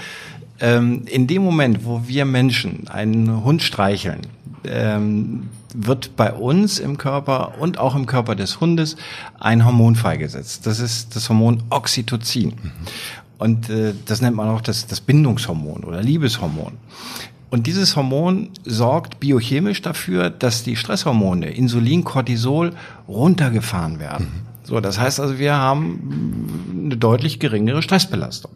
Ähm, 0.61 1.05
in 1.07 1.27
dem 1.27 1.43
Moment, 1.43 1.87
wo 1.87 2.03
wir 2.07 2.27
Menschen 2.27 2.87
einen 2.89 3.45
Hund 3.45 3.63
streicheln, 3.63 4.27
ähm, 4.65 5.49
wird 5.73 6.17
bei 6.17 6.35
uns 6.35 6.79
im 6.79 6.99
Körper 6.99 7.55
und 7.59 7.79
auch 7.79 7.95
im 7.95 8.05
Körper 8.05 8.35
des 8.35 8.61
Hundes 8.61 8.97
ein 9.39 9.65
Hormon 9.65 9.97
freigesetzt. 9.97 10.67
Das 10.67 10.81
ist 10.81 11.17
das 11.17 11.31
Hormon 11.31 11.63
Oxytocin. 11.71 12.49
Mhm. 12.51 12.71
Und 13.41 13.71
äh, 13.71 13.95
das 14.05 14.21
nennt 14.21 14.37
man 14.37 14.49
auch 14.51 14.61
das, 14.61 14.87
das 14.87 15.01
Bindungshormon 15.01 15.83
oder 15.85 16.03
Liebeshormon. 16.03 16.75
Und 17.49 17.67
dieses 17.67 17.97
Hormon 17.97 18.51
sorgt 18.65 19.19
biochemisch 19.19 19.81
dafür, 19.81 20.29
dass 20.29 20.63
die 20.63 20.77
Stresshormone 20.77 21.51
Insulin, 21.51 22.05
Cortisol 22.05 22.75
runtergefahren 23.09 23.99
werden. 23.99 24.27
Mhm. 24.27 24.67
So, 24.67 24.81
das 24.81 25.01
heißt 25.01 25.21
also, 25.21 25.39
wir 25.39 25.55
haben 25.55 26.85
eine 26.85 26.97
deutlich 26.99 27.41
geringere 27.41 27.83
Stressbelastung. 27.83 28.53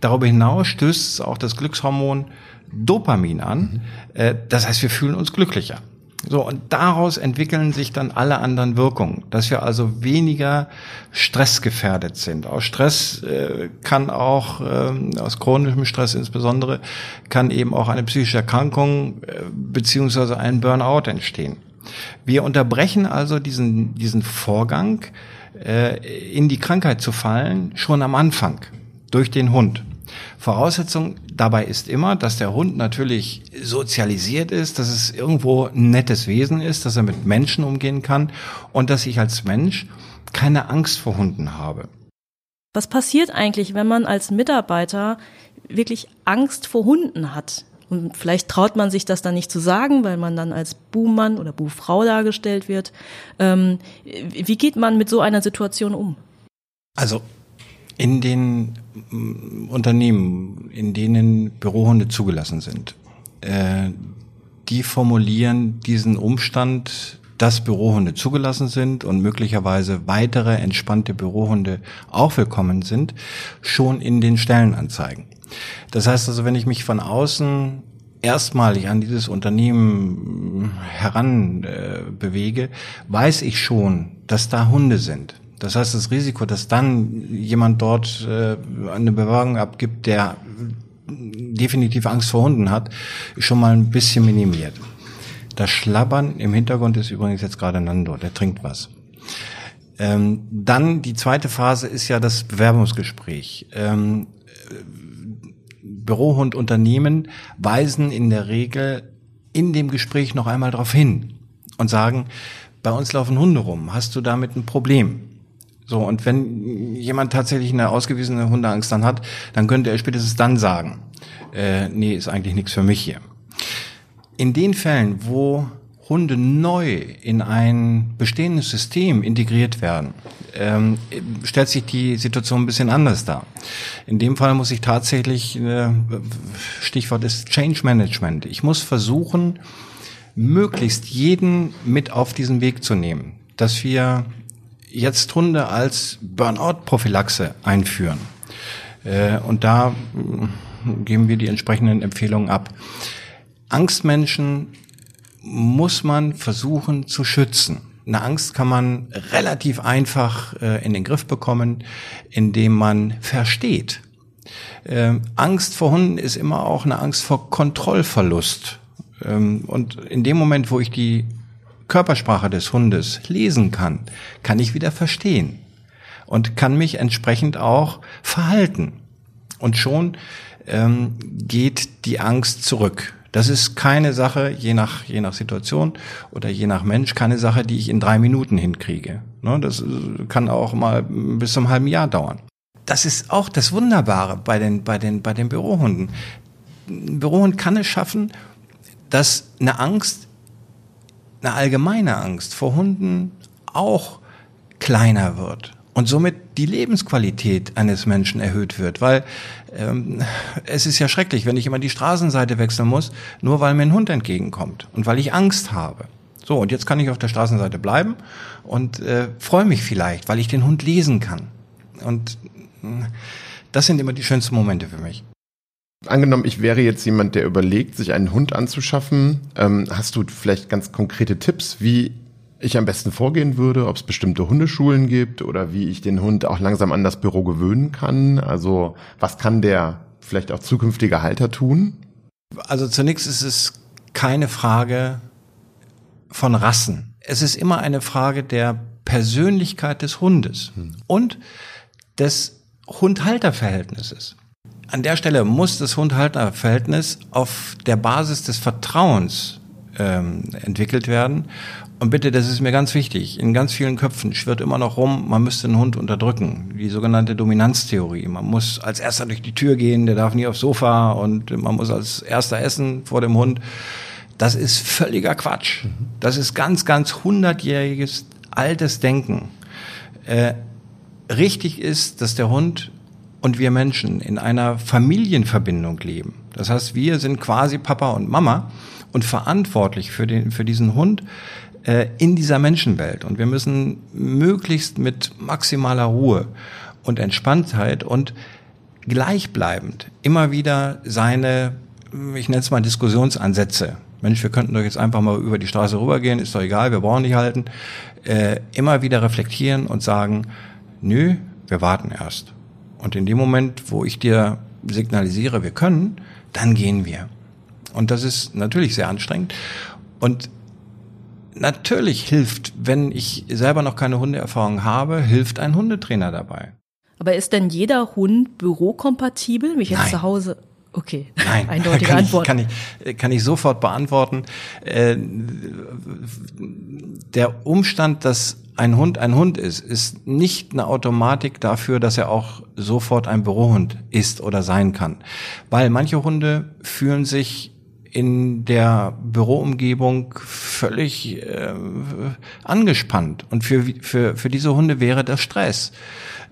Darüber 0.00 0.26
hinaus 0.26 0.68
stößt 0.68 1.24
auch 1.24 1.38
das 1.38 1.56
Glückshormon 1.56 2.26
Dopamin 2.72 3.40
an. 3.40 3.80
Mhm. 4.12 4.20
Äh, 4.20 4.34
das 4.50 4.68
heißt, 4.68 4.82
wir 4.82 4.90
fühlen 4.90 5.14
uns 5.14 5.32
glücklicher. 5.32 5.78
So, 6.28 6.44
und 6.44 6.60
daraus 6.70 7.18
entwickeln 7.18 7.72
sich 7.72 7.92
dann 7.92 8.10
alle 8.10 8.38
anderen 8.38 8.76
Wirkungen, 8.76 9.22
dass 9.30 9.48
wir 9.50 9.62
also 9.62 10.02
weniger 10.02 10.68
stressgefährdet 11.12 12.16
sind. 12.16 12.46
Aus 12.46 12.64
Stress 12.64 13.22
äh, 13.22 13.68
kann 13.84 14.10
auch, 14.10 14.60
äh, 14.60 15.20
aus 15.20 15.38
chronischem 15.38 15.84
Stress 15.84 16.14
insbesondere, 16.14 16.80
kann 17.28 17.50
eben 17.52 17.72
auch 17.74 17.88
eine 17.88 18.02
psychische 18.02 18.38
Erkrankung 18.38 19.22
äh, 19.22 19.42
beziehungsweise 19.52 20.36
ein 20.36 20.60
Burnout 20.60 21.08
entstehen. 21.08 21.58
Wir 22.24 22.42
unterbrechen 22.42 23.06
also 23.06 23.38
diesen, 23.38 23.94
diesen 23.94 24.22
Vorgang, 24.22 25.04
äh, 25.64 25.96
in 26.32 26.48
die 26.48 26.58
Krankheit 26.58 27.00
zu 27.00 27.12
fallen, 27.12 27.72
schon 27.76 28.02
am 28.02 28.16
Anfang 28.16 28.60
durch 29.10 29.30
den 29.30 29.52
Hund. 29.52 29.84
Voraussetzung 30.38 31.16
dabei 31.32 31.64
ist 31.64 31.88
immer, 31.88 32.16
dass 32.16 32.38
der 32.38 32.52
Hund 32.52 32.76
natürlich 32.76 33.42
sozialisiert 33.62 34.50
ist, 34.50 34.78
dass 34.78 34.88
es 34.88 35.10
irgendwo 35.10 35.66
ein 35.66 35.90
nettes 35.90 36.26
Wesen 36.26 36.60
ist, 36.60 36.86
dass 36.86 36.96
er 36.96 37.02
mit 37.02 37.26
Menschen 37.26 37.64
umgehen 37.64 38.02
kann 38.02 38.32
und 38.72 38.90
dass 38.90 39.06
ich 39.06 39.18
als 39.18 39.44
Mensch 39.44 39.86
keine 40.32 40.68
Angst 40.70 40.98
vor 40.98 41.16
Hunden 41.16 41.56
habe. 41.56 41.88
Was 42.74 42.86
passiert 42.86 43.30
eigentlich, 43.30 43.74
wenn 43.74 43.86
man 43.86 44.04
als 44.04 44.30
Mitarbeiter 44.30 45.18
wirklich 45.68 46.08
Angst 46.24 46.66
vor 46.66 46.84
Hunden 46.84 47.34
hat? 47.34 47.64
Und 47.88 48.16
vielleicht 48.16 48.48
traut 48.48 48.74
man 48.76 48.90
sich 48.90 49.04
das 49.04 49.22
dann 49.22 49.34
nicht 49.34 49.50
zu 49.50 49.60
sagen, 49.60 50.02
weil 50.02 50.16
man 50.16 50.36
dann 50.36 50.52
als 50.52 50.74
Buhmann 50.74 51.38
oder 51.38 51.52
Buhfrau 51.52 52.04
dargestellt 52.04 52.68
wird. 52.68 52.92
Ähm, 53.38 53.78
wie 54.04 54.58
geht 54.58 54.76
man 54.76 54.98
mit 54.98 55.08
so 55.08 55.20
einer 55.20 55.40
Situation 55.40 55.94
um? 55.94 56.16
Also 56.96 57.22
in 57.98 58.20
den 58.20 58.74
mm, 59.10 59.68
Unternehmen, 59.68 60.70
in 60.72 60.94
denen 60.94 61.50
Bürohunde 61.50 62.08
zugelassen 62.08 62.60
sind, 62.60 62.94
äh, 63.40 63.90
die 64.68 64.82
formulieren 64.82 65.80
diesen 65.80 66.16
Umstand, 66.16 67.20
dass 67.38 67.62
Bürohunde 67.62 68.14
zugelassen 68.14 68.68
sind 68.68 69.04
und 69.04 69.20
möglicherweise 69.20 70.06
weitere 70.06 70.54
entspannte 70.54 71.14
Bürohunde 71.14 71.80
auch 72.10 72.36
willkommen 72.36 72.82
sind, 72.82 73.14
schon 73.60 74.00
in 74.00 74.20
den 74.20 74.38
Stellenanzeigen. 74.38 75.26
Das 75.90 76.06
heißt 76.06 76.28
also, 76.28 76.44
wenn 76.44 76.54
ich 76.54 76.66
mich 76.66 76.84
von 76.84 76.98
außen 76.98 77.82
erstmalig 78.22 78.88
an 78.88 79.00
dieses 79.00 79.28
Unternehmen 79.28 80.72
heran 80.90 81.64
äh, 81.64 82.00
bewege, 82.10 82.70
weiß 83.08 83.42
ich 83.42 83.62
schon, 83.62 84.12
dass 84.26 84.48
da 84.48 84.68
Hunde 84.68 84.98
sind. 84.98 85.34
Das 85.58 85.74
heißt, 85.74 85.94
das 85.94 86.10
Risiko, 86.10 86.44
dass 86.44 86.68
dann 86.68 87.32
jemand 87.32 87.80
dort 87.80 88.26
äh, 88.28 88.56
eine 88.90 89.12
Bewerbung 89.12 89.56
abgibt, 89.56 90.06
der 90.06 90.36
definitiv 91.08 92.06
Angst 92.06 92.30
vor 92.30 92.42
Hunden 92.42 92.70
hat, 92.70 92.90
ist 93.36 93.44
schon 93.44 93.60
mal 93.60 93.72
ein 93.72 93.90
bisschen 93.90 94.24
minimiert. 94.24 94.74
Das 95.54 95.70
Schlabbern 95.70 96.36
im 96.36 96.52
Hintergrund 96.52 96.96
ist 96.96 97.10
übrigens 97.10 97.40
jetzt 97.40 97.58
gerade 97.58 97.80
Nando, 97.80 98.16
der 98.16 98.34
trinkt 98.34 98.62
was. 98.62 98.90
Ähm, 99.98 100.46
dann 100.50 101.00
die 101.00 101.14
zweite 101.14 101.48
Phase 101.48 101.86
ist 101.86 102.08
ja 102.08 102.20
das 102.20 102.44
Bewerbungsgespräch. 102.44 103.66
Ähm, 103.72 104.26
Bürohund 105.82 106.54
weisen 107.58 108.10
in 108.12 108.30
der 108.30 108.48
Regel 108.48 109.10
in 109.52 109.72
dem 109.72 109.90
Gespräch 109.90 110.34
noch 110.34 110.46
einmal 110.46 110.70
darauf 110.70 110.92
hin 110.92 111.34
und 111.78 111.88
sagen, 111.88 112.26
bei 112.82 112.90
uns 112.90 113.12
laufen 113.12 113.38
Hunde 113.38 113.60
rum, 113.60 113.94
hast 113.94 114.14
du 114.14 114.20
damit 114.20 114.54
ein 114.54 114.66
Problem? 114.66 115.35
So, 115.86 116.00
und 116.00 116.26
wenn 116.26 116.96
jemand 116.96 117.32
tatsächlich 117.32 117.72
eine 117.72 117.88
ausgewiesene 117.88 118.50
Hundeangst 118.50 118.90
dann 118.90 119.04
hat, 119.04 119.22
dann 119.52 119.68
könnte 119.68 119.90
er 119.90 119.98
spätestens 119.98 120.34
dann 120.34 120.56
sagen, 120.56 121.00
äh, 121.54 121.88
nee, 121.88 122.14
ist 122.14 122.28
eigentlich 122.28 122.54
nichts 122.54 122.72
für 122.72 122.82
mich 122.82 123.00
hier. 123.00 123.20
In 124.36 124.52
den 124.52 124.74
Fällen, 124.74 125.20
wo 125.24 125.66
Hunde 126.08 126.36
neu 126.36 127.00
in 127.22 127.42
ein 127.42 128.14
bestehendes 128.18 128.70
System 128.70 129.22
integriert 129.22 129.80
werden, 129.80 130.14
ähm, 130.54 130.98
stellt 131.42 131.68
sich 131.68 131.84
die 131.84 132.16
Situation 132.16 132.62
ein 132.62 132.66
bisschen 132.66 132.90
anders 132.90 133.24
dar. 133.24 133.44
In 134.06 134.18
dem 134.18 134.36
Fall 134.36 134.54
muss 134.54 134.70
ich 134.70 134.80
tatsächlich, 134.80 135.58
äh, 135.60 135.88
Stichwort 136.80 137.24
ist 137.24 137.46
Change 137.48 137.80
Management. 137.82 138.46
Ich 138.46 138.62
muss 138.62 138.82
versuchen, 138.82 139.58
möglichst 140.36 141.06
jeden 141.06 141.74
mit 141.84 142.12
auf 142.12 142.34
diesen 142.34 142.60
Weg 142.60 142.84
zu 142.84 142.94
nehmen, 142.94 143.32
dass 143.56 143.82
wir 143.82 144.26
jetzt 144.90 145.34
Hunde 145.34 145.68
als 145.68 146.18
Burnout-Prophylaxe 146.20 147.54
einführen. 147.62 148.18
Äh, 149.04 149.38
und 149.38 149.64
da 149.64 149.90
mm, 149.90 151.04
geben 151.04 151.28
wir 151.28 151.36
die 151.36 151.48
entsprechenden 151.48 152.02
Empfehlungen 152.02 152.50
ab. 152.50 152.70
Angstmenschen 153.68 154.68
muss 155.42 156.04
man 156.04 156.34
versuchen 156.34 157.06
zu 157.06 157.24
schützen. 157.24 157.80
Eine 158.06 158.22
Angst 158.22 158.54
kann 158.54 158.68
man 158.68 159.08
relativ 159.32 159.80
einfach 159.80 160.60
äh, 160.60 160.84
in 160.84 160.92
den 160.94 161.02
Griff 161.02 161.26
bekommen, 161.26 161.84
indem 162.30 162.72
man 162.72 163.14
versteht. 163.20 164.00
Ähm, 164.84 165.22
Angst 165.34 165.74
vor 165.74 165.90
Hunden 165.90 166.18
ist 166.18 166.36
immer 166.36 166.64
auch 166.64 166.84
eine 166.84 167.00
Angst 167.00 167.24
vor 167.24 167.50
Kontrollverlust. 167.50 168.78
Ähm, 169.24 169.64
und 169.66 169.96
in 170.04 170.22
dem 170.22 170.36
Moment, 170.36 170.70
wo 170.70 170.78
ich 170.78 170.90
die 170.90 171.24
Körpersprache 171.88 172.50
des 172.50 172.72
Hundes 172.72 173.20
lesen 173.28 173.70
kann, 173.70 174.00
kann 174.42 174.58
ich 174.58 174.74
wieder 174.74 174.92
verstehen 174.92 175.58
und 176.26 176.56
kann 176.56 176.76
mich 176.76 176.98
entsprechend 176.98 177.56
auch 177.56 178.00
verhalten. 178.22 178.94
Und 179.58 179.76
schon 179.76 180.16
ähm, 180.66 181.16
geht 181.20 182.04
die 182.04 182.20
Angst 182.20 182.64
zurück. 182.64 183.14
Das 183.32 183.48
ist 183.48 183.76
keine 183.76 184.12
Sache, 184.12 184.50
je 184.50 184.74
nach, 184.74 185.04
je 185.04 185.20
nach 185.20 185.34
Situation 185.34 185.92
oder 186.30 186.48
je 186.48 186.66
nach 186.66 186.82
Mensch, 186.82 187.14
keine 187.14 187.38
Sache, 187.38 187.64
die 187.64 187.76
ich 187.76 187.88
in 187.88 188.00
drei 188.00 188.18
Minuten 188.18 188.56
hinkriege. 188.56 189.20
Ne, 189.42 189.60
das 189.60 189.80
äh, 189.80 190.24
kann 190.28 190.48
auch 190.48 190.72
mal 190.72 191.02
bis 191.02 191.52
zum 191.52 191.68
halben 191.68 191.86
Jahr 191.86 192.08
dauern. 192.08 192.40
Das 192.86 193.04
ist 193.04 193.30
auch 193.30 193.48
das 193.48 193.72
Wunderbare 193.72 194.36
bei 194.42 194.58
den, 194.58 194.84
bei 194.84 194.98
den, 194.98 195.20
bei 195.20 195.34
den 195.34 195.48
Bürohunden. 195.48 196.10
Ein 196.88 197.18
Bürohund 197.18 197.58
kann 197.58 197.76
es 197.76 197.86
schaffen, 197.86 198.32
dass 199.10 199.50
eine 199.60 199.78
Angst, 199.80 200.25
eine 201.46 201.54
allgemeine 201.54 202.16
Angst 202.16 202.54
vor 202.54 202.74
Hunden 202.74 203.32
auch 203.72 204.18
kleiner 204.78 205.38
wird 205.38 205.72
und 205.94 206.08
somit 206.08 206.34
die 206.58 206.66
Lebensqualität 206.66 207.76
eines 207.76 208.04
Menschen 208.04 208.40
erhöht 208.40 208.78
wird, 208.78 209.00
weil 209.00 209.24
ähm, 209.76 210.22
es 210.64 210.86
ist 210.86 210.98
ja 210.98 211.08
schrecklich, 211.08 211.46
wenn 211.46 211.56
ich 211.56 211.66
immer 211.66 211.78
die 211.78 211.90
Straßenseite 211.90 212.58
wechseln 212.58 212.88
muss, 212.88 213.12
nur 213.40 213.60
weil 213.60 213.74
mir 213.74 213.82
ein 213.82 213.92
Hund 213.92 214.10
entgegenkommt 214.10 214.88
und 214.92 215.06
weil 215.06 215.18
ich 215.18 215.32
Angst 215.32 215.72
habe. 215.72 216.06
So, 216.44 216.58
und 216.58 216.72
jetzt 216.72 216.86
kann 216.86 217.00
ich 217.00 217.10
auf 217.10 217.18
der 217.18 217.28
Straßenseite 217.28 217.78
bleiben 217.78 218.16
und 218.64 219.00
äh, 219.00 219.28
freue 219.38 219.64
mich 219.64 219.82
vielleicht, 219.82 220.28
weil 220.28 220.38
ich 220.38 220.48
den 220.48 220.64
Hund 220.64 220.82
lesen 220.82 221.20
kann. 221.20 221.48
Und 222.04 222.38
äh, 222.82 222.86
das 223.72 223.86
sind 223.86 224.00
immer 224.00 224.12
die 224.12 224.22
schönsten 224.22 224.54
Momente 224.54 224.88
für 224.88 224.98
mich. 224.98 225.24
Angenommen, 226.04 226.44
ich 226.44 226.60
wäre 226.60 226.80
jetzt 226.80 227.04
jemand, 227.06 227.34
der 227.34 227.44
überlegt, 227.44 227.96
sich 227.96 228.12
einen 228.12 228.32
Hund 228.32 228.54
anzuschaffen. 228.54 229.40
Ähm, 229.56 229.86
hast 229.90 230.14
du 230.16 230.24
vielleicht 230.26 230.68
ganz 230.68 230.92
konkrete 230.92 231.38
Tipps, 231.38 231.76
wie 231.80 232.12
ich 232.58 232.76
am 232.76 232.84
besten 232.84 233.12
vorgehen 233.12 233.56
würde, 233.56 233.86
ob 233.86 233.96
es 233.96 234.02
bestimmte 234.02 234.48
Hundeschulen 234.48 235.08
gibt 235.08 235.42
oder 235.42 235.72
wie 235.72 235.88
ich 235.88 236.00
den 236.00 236.20
Hund 236.20 236.44
auch 236.44 236.58
langsam 236.58 236.92
an 236.92 237.04
das 237.04 237.20
Büro 237.20 237.42
gewöhnen 237.42 237.92
kann? 237.92 238.38
Also 238.38 238.96
was 239.18 239.38
kann 239.38 239.62
der 239.62 240.00
vielleicht 240.20 240.52
auch 240.52 240.58
zukünftige 240.58 241.22
Halter 241.22 241.50
tun? 241.50 241.94
Also 242.56 242.88
zunächst 242.88 243.26
ist 243.26 243.42
es 243.42 243.72
keine 244.12 244.48
Frage 244.48 245.20
von 246.30 246.54
Rassen. 246.54 247.14
Es 247.20 247.42
ist 247.42 247.56
immer 247.56 247.78
eine 247.78 248.00
Frage 248.00 248.42
der 248.42 248.80
Persönlichkeit 249.04 250.02
des 250.02 250.20
Hundes 250.20 250.72
hm. 250.74 250.96
und 251.06 251.38
des 252.18 252.62
Hund-Halter-Verhältnisses. 252.88 254.36
An 254.88 255.02
der 255.02 255.16
Stelle 255.16 255.44
muss 255.44 255.78
das 255.78 255.96
Hund-Halter-Verhältnis 255.96 257.18
auf 257.32 257.76
der 257.86 257.96
Basis 257.96 258.44
des 258.44 258.58
Vertrauens 258.58 259.60
ähm, 259.98 260.44
entwickelt 260.62 261.08
werden. 261.08 261.46
Und 261.98 262.10
bitte, 262.10 262.30
das 262.30 262.48
ist 262.48 262.60
mir 262.60 262.72
ganz 262.72 262.94
wichtig. 262.94 263.40
In 263.40 263.52
ganz 263.54 263.72
vielen 263.72 263.96
Köpfen 263.96 264.34
schwirrt 264.34 264.60
immer 264.60 264.78
noch 264.78 264.96
rum, 264.96 265.28
man 265.28 265.42
müsste 265.42 265.66
einen 265.66 265.78
Hund 265.78 265.96
unterdrücken. 265.96 266.74
Die 266.78 266.88
sogenannte 266.88 267.34
Dominanztheorie. 267.34 268.28
Man 268.28 268.44
muss 268.44 268.78
als 268.78 269.00
erster 269.00 269.26
durch 269.26 269.42
die 269.42 269.54
Tür 269.54 269.76
gehen, 269.76 270.06
der 270.06 270.14
darf 270.14 270.34
nie 270.34 270.46
aufs 270.46 270.60
Sofa 270.60 271.12
und 271.12 271.50
man 271.56 271.74
muss 271.74 271.90
als 271.90 272.20
erster 272.22 272.60
essen 272.60 273.06
vor 273.06 273.20
dem 273.22 273.36
Hund. 273.36 273.60
Das 274.38 274.54
ist 274.54 274.86
völliger 274.86 275.34
Quatsch. 275.34 275.86
Das 276.20 276.36
ist 276.36 276.54
ganz, 276.54 276.84
ganz 276.84 277.24
hundertjähriges 277.24 278.26
altes 278.50 279.00
Denken. 279.00 279.48
Äh, 280.26 280.54
richtig 281.32 281.80
ist, 281.80 282.20
dass 282.20 282.34
der 282.34 282.50
Hund 282.50 282.92
und 283.40 283.58
wir 283.58 283.70
Menschen 283.70 284.20
in 284.20 284.38
einer 284.38 284.78
Familienverbindung 284.78 285.98
leben. 286.00 286.34
Das 286.54 286.70
heißt, 286.70 286.94
wir 286.94 287.18
sind 287.18 287.40
quasi 287.40 287.78
Papa 287.78 288.10
und 288.10 288.28
Mama 288.28 288.70
und 289.12 289.24
verantwortlich 289.24 290.10
für, 290.10 290.26
den, 290.26 290.50
für 290.50 290.64
diesen 290.64 290.94
Hund 290.94 291.22
äh, 291.84 292.06
in 292.18 292.36
dieser 292.36 292.58
Menschenwelt. 292.58 293.24
Und 293.24 293.38
wir 293.38 293.46
müssen 293.46 293.98
möglichst 294.12 294.98
mit 294.98 295.32
maximaler 295.38 296.04
Ruhe 296.04 296.48
und 297.02 297.18
Entspanntheit 297.18 298.02
und 298.02 298.34
gleichbleibend 299.02 300.10
immer 300.22 300.50
wieder 300.50 301.00
seine, 301.04 301.76
ich 302.34 302.48
nenne 302.48 302.60
es 302.60 302.70
mal 302.70 302.80
Diskussionsansätze 302.80 303.96
Mensch, 304.22 304.42
wir 304.42 304.50
könnten 304.50 304.74
doch 304.74 304.80
jetzt 304.80 304.96
einfach 304.96 305.20
mal 305.20 305.38
über 305.38 305.58
die 305.58 305.66
Straße 305.66 306.00
rübergehen, 306.00 306.38
ist 306.38 306.54
doch 306.54 306.60
egal, 306.60 306.90
wir 306.90 307.00
brauchen 307.00 307.22
nicht 307.22 307.34
halten, 307.34 307.66
äh, 308.24 308.60
immer 308.74 309.02
wieder 309.02 309.22
reflektieren 309.22 309.86
und 309.86 310.02
sagen, 310.02 310.46
nö, 311.00 311.34
wir 311.68 311.80
warten 311.80 312.10
erst. 312.10 312.52
Und 312.98 313.16
in 313.16 313.26
dem 313.26 313.36
Moment, 313.36 313.90
wo 313.90 314.04
ich 314.04 314.18
dir 314.18 314.58
signalisiere, 314.88 315.62
wir 315.62 315.70
können, 315.70 316.16
dann 316.52 316.74
gehen 316.74 317.04
wir. 317.04 317.28
Und 317.92 318.10
das 318.10 318.22
ist 318.22 318.54
natürlich 318.54 318.94
sehr 318.94 319.08
anstrengend. 319.08 319.54
Und 320.20 320.50
natürlich 321.54 322.28
hilft, 322.28 322.72
wenn 322.78 323.12
ich 323.12 323.44
selber 323.48 323.82
noch 323.82 323.96
keine 323.96 324.18
Hundeerfahrung 324.18 324.84
habe, 324.84 325.20
hilft 325.20 325.58
ein 325.58 325.74
Hundetrainer 325.74 326.30
dabei. 326.30 326.72
Aber 327.18 327.34
ist 327.34 327.52
denn 327.52 327.70
jeder 327.70 328.14
Hund 328.16 328.58
bürokompatibel? 328.58 329.74
Wenn 329.74 329.80
ich 329.80 329.90
jetzt 329.90 330.00
Nein. 330.00 330.10
zu 330.10 330.22
Hause 330.22 330.56
Okay, 330.96 331.26
Nein, 331.36 331.68
eindeutige 331.68 332.06
kann 332.06 332.18
Antwort. 332.20 332.44
Ich, 332.44 332.48
kann, 332.48 332.66
ich, 333.04 333.16
kann 333.18 333.30
ich 333.30 333.44
sofort 333.44 333.80
beantworten. 333.80 334.44
Äh, 334.82 335.16
der 337.34 337.66
Umstand, 337.66 338.24
dass 338.24 338.56
ein 338.76 338.96
Hund 338.96 339.18
ein 339.18 339.34
Hund 339.34 339.58
ist, 339.58 339.80
ist 339.80 340.26
nicht 340.26 340.72
eine 340.72 340.86
Automatik 340.86 341.60
dafür, 341.60 342.00
dass 342.00 342.18
er 342.18 342.28
auch 342.28 342.62
sofort 342.76 343.26
ein 343.26 343.42
Bürohund 343.42 343.98
ist 344.10 344.40
oder 344.40 344.62
sein 344.62 344.92
kann. 344.92 345.18
Weil 345.70 345.90
manche 345.90 346.22
Hunde 346.22 346.74
fühlen 346.82 347.24
sich 347.24 347.72
in 348.10 348.64
der 348.64 349.12
Büroumgebung 349.22 350.34
völlig 350.38 351.42
äh, 351.42 351.74
angespannt. 352.64 353.44
Und 353.50 353.62
für, 353.62 353.82
für, 354.00 354.36
für 354.36 354.48
diese 354.48 354.74
Hunde 354.74 355.00
wäre 355.00 355.22
das 355.22 355.40
Stress. 355.40 355.92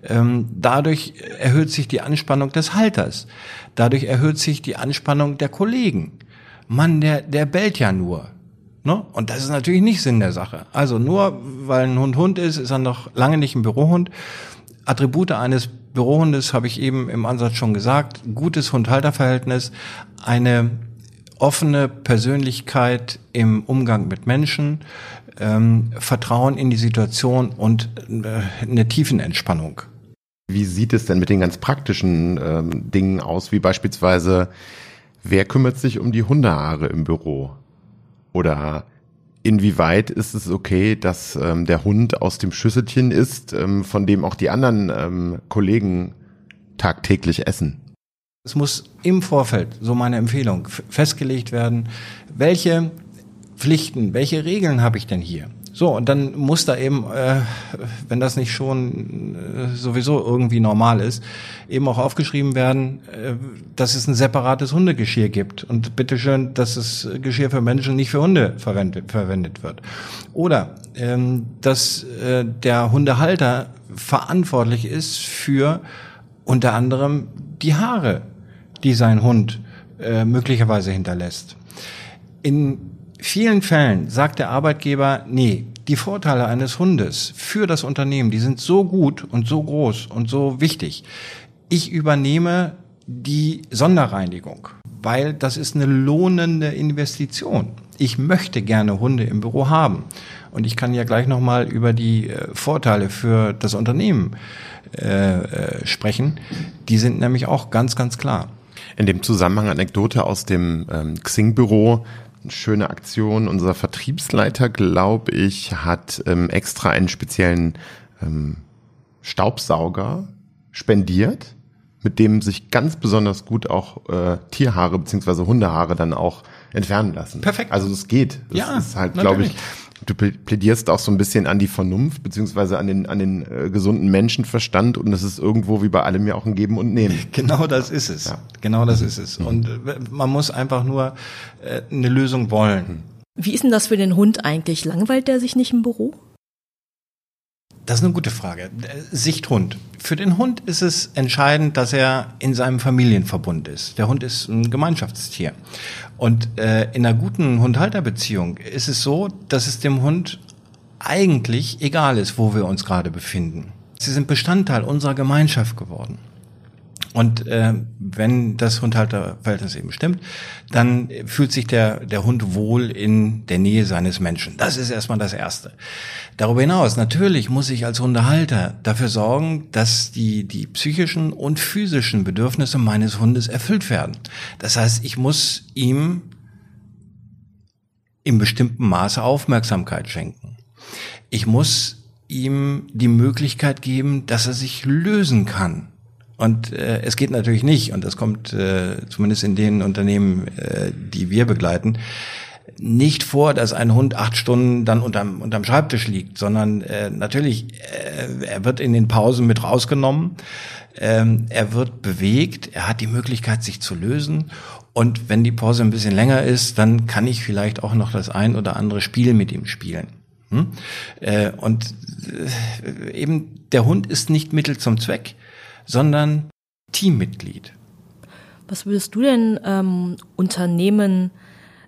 Ähm, 0.03 0.47
dadurch 0.55 1.15
erhöht 1.39 1.71
sich 1.71 1.89
die 1.89 2.03
Anspannung 2.03 2.53
des 2.53 2.75
Halters. 2.75 3.27
Dadurch 3.75 4.05
erhöht 4.05 4.39
sich 4.39 4.61
die 4.61 4.77
Anspannung 4.77 5.39
der 5.39 5.49
Kollegen. 5.49 6.19
Mann, 6.69 7.01
der, 7.01 7.23
der 7.23 7.47
bellt 7.47 7.79
ja 7.79 7.93
nur. 7.93 8.29
Ne? 8.85 9.03
Und 9.13 9.31
das 9.31 9.39
ist 9.39 9.49
natürlich 9.49 9.81
nicht 9.81 10.03
Sinn 10.03 10.21
der 10.21 10.33
Sache. 10.33 10.67
Also 10.73 10.99
nur 10.99 11.41
weil 11.67 11.87
ein 11.87 11.99
Hund 11.99 12.17
Hund 12.17 12.39
ist, 12.39 12.59
ist 12.59 12.71
er 12.71 12.79
noch 12.79 13.11
lange 13.15 13.39
nicht 13.39 13.55
ein 13.55 13.63
Bürohund. 13.63 14.11
Attribute 14.85 15.33
eines 15.33 15.69
Bürohundes 15.69 16.53
habe 16.53 16.67
ich 16.67 16.81
eben 16.81 17.09
im 17.09 17.25
Ansatz 17.25 17.55
schon 17.55 17.73
gesagt. 17.73 18.21
Gutes 18.35 18.75
Hund-Halter-Verhältnis, 18.75 19.73
eine 20.23 20.71
offene 21.39 21.89
Persönlichkeit 21.89 23.19
im 23.33 23.65
Umgang 23.65 24.09
mit 24.09 24.27
Menschen, 24.27 24.81
ähm, 25.41 25.93
Vertrauen 25.99 26.59
in 26.59 26.69
die 26.69 26.77
Situation 26.77 27.51
und 27.51 27.89
äh, 28.09 28.43
eine 28.63 28.87
Tiefenentspannung. 28.87 29.83
Wie 30.49 30.65
sieht 30.65 30.93
es 30.93 31.07
denn 31.07 31.19
mit 31.19 31.31
den 31.31 31.41
ganz 31.41 31.57
praktischen 31.57 32.39
ähm, 32.43 32.91
Dingen 32.91 33.21
aus, 33.21 33.51
wie 33.51 33.61
beispielsweise, 33.61 34.49
wer 35.23 35.47
kümmert 35.47 35.79
sich 35.79 35.99
um 35.99 36.13
die 36.13 36.23
Hundehaare 36.23 36.87
im 36.89 37.05
Büro? 37.05 37.53
Oder 38.35 38.85
inwieweit 39.43 40.11
ist 40.11 40.35
es 40.35 40.51
okay, 40.51 40.97
dass 40.97 41.37
ähm, 41.37 41.65
der 41.65 41.85
Hund 41.85 42.21
aus 42.21 42.39
dem 42.39 42.53
Schüsselchen 42.53 43.11
isst, 43.11 43.55
ähm, 43.55 43.85
von 43.85 44.07
dem 44.07 44.25
auch 44.25 44.35
die 44.35 44.51
anderen 44.51 44.93
ähm, 44.95 45.39
Kollegen 45.49 46.13
tagtäglich 46.77 47.47
essen? 47.47 47.81
Es 48.45 48.55
muss 48.55 48.85
im 49.03 49.23
Vorfeld, 49.23 49.69
so 49.81 49.95
meine 49.95 50.17
Empfehlung, 50.17 50.69
festgelegt 50.91 51.53
werden, 51.53 51.89
welche 52.37 52.91
Pflichten, 53.57 54.13
welche 54.13 54.45
Regeln 54.45 54.83
habe 54.83 54.99
ich 54.99 55.07
denn 55.07 55.21
hier? 55.21 55.49
So, 55.77 55.89
und 55.89 56.09
dann 56.09 56.39
muss 56.39 56.65
da 56.67 56.77
eben, 56.77 57.05
äh, 57.13 57.41
wenn 58.07 58.21
das 58.21 58.37
nicht 58.37 58.53
schon 58.53 59.35
äh, 59.35 59.75
sowieso 59.75 60.25
irgendwie 60.25 60.61
normal 60.61 61.01
ist, 61.01 61.21
eben 61.69 61.89
auch 61.89 61.99
aufgeschrieben 61.99 62.55
werden, 62.55 63.01
äh, 63.11 63.35
dass 63.75 63.97
es 63.97 64.07
ein 64.07 64.15
separates 64.15 64.73
Hundegeschirr 64.73 65.31
gibt. 65.31 65.65
Und 65.65 65.97
bitteschön, 65.97 66.55
dass 66.55 66.77
das 66.77 67.09
Geschirr 67.21 67.51
für 67.51 67.61
Menschen 67.61 67.97
nicht 67.97 68.11
für 68.11 68.23
Hunde 68.23 68.55
verwendet, 68.57 69.11
verwendet 69.11 69.65
wird. 69.65 69.83
Oder 70.33 70.77
ähm, 70.95 71.47
dass 71.61 72.05
äh, 72.05 72.45
der 72.45 72.93
Hundehalter 72.93 73.71
verantwortlich 73.97 74.85
ist 74.85 75.27
für 75.27 75.81
unter 76.45 76.73
anderem 76.73 77.27
die 77.63 77.75
Haare, 77.75 78.23
die 78.85 78.95
sein 78.95 79.25
Hund 79.25 79.59
äh, 79.99 80.25
möglicherweise 80.25 80.93
hinterlässt. 80.93 81.57
In 82.45 82.94
vielen 83.25 83.63
Fällen 83.63 84.11
sagt 84.11 84.39
der 84.39 84.51
Arbeitgeber, 84.51 85.25
nee, 85.27 85.67
die 85.89 85.97
Vorteile 85.97 86.47
eines 86.47 86.79
Hundes 86.79 87.33
für 87.35 87.67
das 87.67 87.83
Unternehmen, 87.83 88.31
die 88.31 88.39
sind 88.39 88.61
so 88.61 88.85
gut 88.85 89.25
und 89.25 89.49
so 89.49 89.63
groß 89.63 90.07
und 90.07 90.29
so 90.29 90.61
wichtig. 90.61 91.05
Ich 91.69 91.91
übernehme 91.91 92.73
die 93.07 93.63
Sonderreinigung, 93.71 94.69
weil 95.03 95.35
das 95.35 95.57
ist 95.57 95.75
eine 95.75 95.87
lohnende 95.87 96.69
Investition. 96.69 97.73
Ich 97.99 98.19
möchte 98.19 98.63
gerne 98.63 99.01
Hunde 99.01 99.25
im 99.25 99.41
Büro 99.41 99.69
haben. 99.69 100.05
Und 100.51 100.67
ich 100.67 100.77
kann 100.77 100.95
ja 100.95 101.05
gleich 101.05 101.27
nochmal 101.27 101.67
über 101.67 101.93
die 101.93 102.31
äh, 102.31 102.49
Vorteile 102.55 103.11
für 103.11 103.53
das 103.53 103.75
Unternehmen 103.75 104.37
äh, 104.97 105.39
äh, 105.39 105.87
sprechen. 105.87 106.39
Die 106.89 106.99
sind 106.99 107.19
nämlich 107.19 107.47
auch 107.47 107.71
ganz, 107.71 107.97
ganz 107.97 108.19
klar. 108.19 108.49
In 108.97 109.07
dem 109.07 109.23
Zusammenhang 109.23 109.69
Anekdote 109.69 110.25
aus 110.25 110.45
dem 110.45 110.87
ähm, 110.93 111.15
Xing-Büro 111.23 112.05
schöne 112.51 112.91
Aktion. 112.91 113.49
Unser 113.49 113.75
Vertriebsleiter, 113.75 114.69
glaube 114.69 115.33
ich, 115.33 115.73
hat 115.73 116.23
ähm, 116.27 116.51
extra 116.51 116.91
einen 116.91 117.09
speziellen 117.09 117.75
ähm, 118.23 118.57
Staubsauger 119.23 120.29
spendiert, 120.71 121.55
mit 122.03 122.19
dem 122.19 122.43
sich 122.43 122.71
ganz 122.71 122.97
besonders 122.97 123.45
gut 123.45 123.71
auch 123.71 124.09
äh, 124.09 124.39
Tierhaare 124.51 124.99
beziehungsweise 124.99 125.47
Hundehaare 125.47 125.97
dann 125.97 126.13
auch 126.13 126.43
entfernen 126.73 127.15
lassen. 127.15 127.41
Perfekt. 127.41 127.73
Also 127.73 127.89
das 127.89 128.09
geht. 128.09 128.41
Das 128.51 128.59
ja, 128.59 128.79
ist 128.79 128.97
halt, 128.97 129.15
glaube 129.15 129.45
ich, 129.45 129.55
Du 130.07 130.15
plädierst 130.15 130.91
auch 130.91 130.99
so 130.99 131.11
ein 131.11 131.19
bisschen 131.19 131.47
an 131.47 131.59
die 131.59 131.69
Vernunft, 131.69 132.23
beziehungsweise 132.23 132.79
an 132.79 132.87
den, 132.87 133.07
an 133.07 133.19
den 133.19 133.43
äh, 133.43 133.71
gesunden 133.71 134.11
Menschenverstand 134.11 134.99
und 134.99 135.11
das 135.11 135.23
ist 135.23 135.39
irgendwo 135.39 135.83
wie 135.83 135.89
bei 135.89 136.03
allem 136.03 136.27
ja 136.27 136.35
auch 136.35 136.47
ein 136.47 136.55
Geben 136.55 136.79
und 136.79 136.93
Nehmen. 136.93 137.19
Genau 137.33 137.67
das 137.67 137.91
ist 137.91 138.09
es. 138.09 138.27
Ja. 138.27 138.39
Genau 138.61 138.85
das 138.85 139.01
ist 139.01 139.19
es. 139.19 139.39
Und 139.39 139.67
äh, 139.67 139.99
man 140.11 140.31
muss 140.31 140.51
einfach 140.51 140.85
nur 140.85 141.15
äh, 141.63 141.83
eine 141.91 142.09
Lösung 142.09 142.51
wollen. 142.51 143.03
Wie 143.37 143.55
ist 143.55 143.65
denn 143.65 143.71
das 143.71 143.89
für 143.89 143.97
den 143.97 144.17
Hund 144.17 144.45
eigentlich? 144.45 144.85
Langweilt 144.85 145.29
der 145.29 145.41
sich 145.41 145.57
nicht 145.57 145.73
im 145.73 145.83
Büro? 145.83 146.15
Das 147.87 147.99
ist 147.99 148.05
eine 148.05 148.15
gute 148.15 148.31
Frage. 148.31 148.71
Sichthund. 149.11 149.77
Für 149.99 150.17
den 150.17 150.39
Hund 150.39 150.61
ist 150.65 150.81
es 150.81 151.11
entscheidend, 151.15 151.77
dass 151.77 151.93
er 151.93 152.33
in 152.39 152.55
seinem 152.55 152.81
Familienverbund 152.81 153.69
ist. 153.69 153.99
Der 153.99 154.09
Hund 154.09 154.23
ist 154.23 154.49
ein 154.49 154.71
Gemeinschaftstier. 154.71 155.53
Und 156.25 156.59
äh, 156.59 156.85
in 156.95 157.05
einer 157.05 157.13
guten 157.13 157.61
Hund-Halter-Beziehung 157.61 158.57
ist 158.57 158.89
es 158.89 159.03
so, 159.03 159.29
dass 159.51 159.67
es 159.67 159.81
dem 159.81 160.01
Hund 160.01 160.41
eigentlich 160.99 161.83
egal 161.83 162.17
ist, 162.17 162.39
wo 162.39 162.55
wir 162.55 162.65
uns 162.65 162.87
gerade 162.87 163.11
befinden. 163.11 163.75
Sie 163.99 164.11
sind 164.11 164.27
Bestandteil 164.27 164.85
unserer 164.85 165.13
Gemeinschaft 165.13 165.77
geworden. 165.77 166.17
Und 167.15 167.47
äh, 167.47 167.73
wenn 168.01 168.57
das 168.57 168.83
Hundhalterverhältnis 168.83 169.77
eben 169.77 169.93
stimmt, 169.93 170.21
dann 170.73 171.09
fühlt 171.27 171.53
sich 171.53 171.65
der, 171.65 172.05
der 172.05 172.25
Hund 172.25 172.55
wohl 172.55 172.91
in 172.91 173.47
der 173.47 173.61
Nähe 173.61 173.87
seines 173.87 174.19
Menschen. 174.19 174.57
Das 174.57 174.77
ist 174.77 174.91
erstmal 174.91 175.19
das 175.19 175.33
Erste. 175.33 175.75
Darüber 176.37 176.63
hinaus, 176.63 176.97
natürlich 176.97 177.49
muss 177.49 177.71
ich 177.71 177.87
als 177.87 178.01
Hundehalter 178.01 178.75
dafür 178.83 179.07
sorgen, 179.07 179.69
dass 179.71 180.11
die, 180.11 180.43
die 180.43 180.67
psychischen 180.67 181.33
und 181.33 181.61
physischen 181.61 182.25
Bedürfnisse 182.25 182.79
meines 182.79 183.21
Hundes 183.21 183.47
erfüllt 183.47 183.91
werden. 183.91 184.17
Das 184.59 184.77
heißt, 184.77 185.05
ich 185.05 185.17
muss 185.17 185.69
ihm 185.75 186.23
im 188.25 188.39
bestimmten 188.39 188.89
Maße 188.89 189.23
Aufmerksamkeit 189.23 190.09
schenken. 190.09 190.57
Ich 191.31 191.47
muss 191.47 192.09
ihm 192.27 192.89
die 192.93 193.07
Möglichkeit 193.07 193.83
geben, 193.83 194.27
dass 194.27 194.49
er 194.49 194.55
sich 194.55 194.85
lösen 194.85 195.45
kann 195.45 195.94
und 196.37 196.73
äh, 196.73 197.03
es 197.03 197.17
geht 197.17 197.31
natürlich 197.31 197.63
nicht, 197.63 197.93
und 197.93 198.05
das 198.05 198.17
kommt 198.17 198.53
äh, 198.53 198.97
zumindest 199.09 199.45
in 199.45 199.55
den 199.55 199.83
Unternehmen, 199.83 200.49
äh, 200.57 200.91
die 200.95 201.31
wir 201.31 201.47
begleiten, 201.47 201.99
nicht 202.79 203.23
vor, 203.23 203.55
dass 203.55 203.73
ein 203.73 203.95
Hund 203.95 204.17
acht 204.17 204.37
Stunden 204.37 204.85
dann 204.85 205.01
unterm, 205.01 205.43
unterm 205.43 205.65
Schreibtisch 205.65 206.09
liegt, 206.09 206.39
sondern 206.39 206.83
äh, 206.83 207.11
natürlich, 207.11 207.67
äh, 207.81 208.47
er 208.47 208.65
wird 208.65 208.81
in 208.81 208.93
den 208.93 209.07
Pausen 209.07 209.47
mit 209.47 209.63
rausgenommen, 209.63 210.33
ähm, 210.97 211.47
er 211.51 211.73
wird 211.73 212.03
bewegt, 212.03 212.71
er 212.73 212.89
hat 212.89 213.01
die 213.01 213.07
Möglichkeit, 213.07 213.63
sich 213.63 213.81
zu 213.81 213.95
lösen. 213.95 214.51
Und 214.93 215.29
wenn 215.29 215.43
die 215.43 215.53
Pause 215.53 215.83
ein 215.83 215.91
bisschen 215.91 216.15
länger 216.15 216.43
ist, 216.43 216.79
dann 216.79 217.07
kann 217.07 217.27
ich 217.27 217.43
vielleicht 217.43 217.83
auch 217.83 217.95
noch 217.95 218.13
das 218.13 218.29
ein 218.29 218.55
oder 218.55 218.77
andere 218.77 219.01
Spiel 219.01 219.35
mit 219.35 219.51
ihm 219.51 219.67
spielen. 219.67 220.07
Hm? 220.51 220.69
Äh, 221.21 221.51
und 221.51 221.95
äh, 223.03 223.11
eben 223.13 223.67
der 223.73 223.85
Hund 223.85 224.07
ist 224.07 224.31
nicht 224.31 224.53
Mittel 224.53 224.79
zum 224.79 225.01
Zweck 225.01 225.35
sondern 225.85 226.51
Teammitglied. 226.93 227.73
Was 228.69 228.87
würdest 228.87 229.15
du 229.15 229.23
denn 229.23 229.61
ähm, 229.65 230.17
Unternehmen 230.37 231.31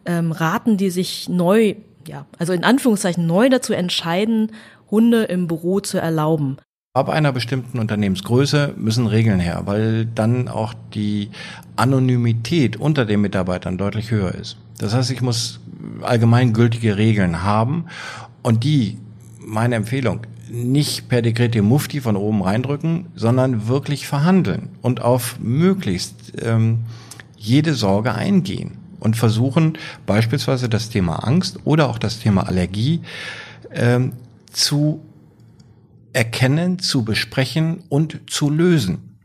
ähm, 0.05 0.33
raten, 0.33 0.77
die 0.77 0.91
sich 0.91 1.29
neu, 1.29 1.75
ja, 2.07 2.27
also 2.39 2.53
in 2.53 2.65
Anführungszeichen 2.65 3.27
neu 3.27 3.49
dazu 3.49 3.73
entscheiden, 3.73 4.53
Hunde 4.91 5.25
im 5.25 5.47
Büro 5.47 5.81
zu 5.81 5.99
erlauben? 5.99 6.59
Ab 6.95 7.09
einer 7.11 7.33
bestimmten 7.33 7.79
Unternehmensgröße 7.79 8.75
müssen 8.77 9.07
Regeln 9.07 9.41
her, 9.41 9.63
weil 9.67 10.07
dann 10.07 10.49
auch 10.49 10.73
die 10.95 11.31
Anonymität 11.77 12.79
unter 12.79 13.05
den 13.05 13.21
Mitarbeitern 13.21 13.77
deutlich 13.77 14.11
höher 14.11 14.35
ist. 14.35 14.57
Das 14.79 14.95
heißt, 14.95 15.11
ich 15.11 15.21
muss 15.21 15.61
allgemeingültige 16.03 16.97
Regeln 16.97 17.43
haben 17.43 17.87
und 18.43 18.65
die, 18.65 18.99
meine 19.41 19.75
Empfehlung, 19.75 20.21
nicht 20.49 21.09
per 21.09 21.23
Dekrete 21.23 21.63
Mufti 21.63 22.01
von 22.01 22.17
oben 22.17 22.43
reindrücken, 22.43 23.07
sondern 23.15 23.69
wirklich 23.69 24.07
verhandeln 24.07 24.71
und 24.83 25.01
auf 25.03 25.39
möglichst 25.41 26.33
ähm, 26.43 26.81
jede 27.37 27.75
Sorge 27.75 28.15
eingehen 28.15 28.79
und 29.01 29.17
versuchen 29.17 29.79
beispielsweise 30.07 30.69
das 30.69 30.89
Thema 30.89 31.25
Angst 31.25 31.61
oder 31.65 31.89
auch 31.89 31.99
das 31.99 32.21
Thema 32.21 32.47
Allergie 32.47 33.01
ähm, 33.73 34.13
zu 34.51 35.01
erkennen, 36.13 36.79
zu 36.79 37.05
besprechen 37.05 37.83
und 37.89 38.21
zu 38.27 38.51
lösen. 38.51 39.19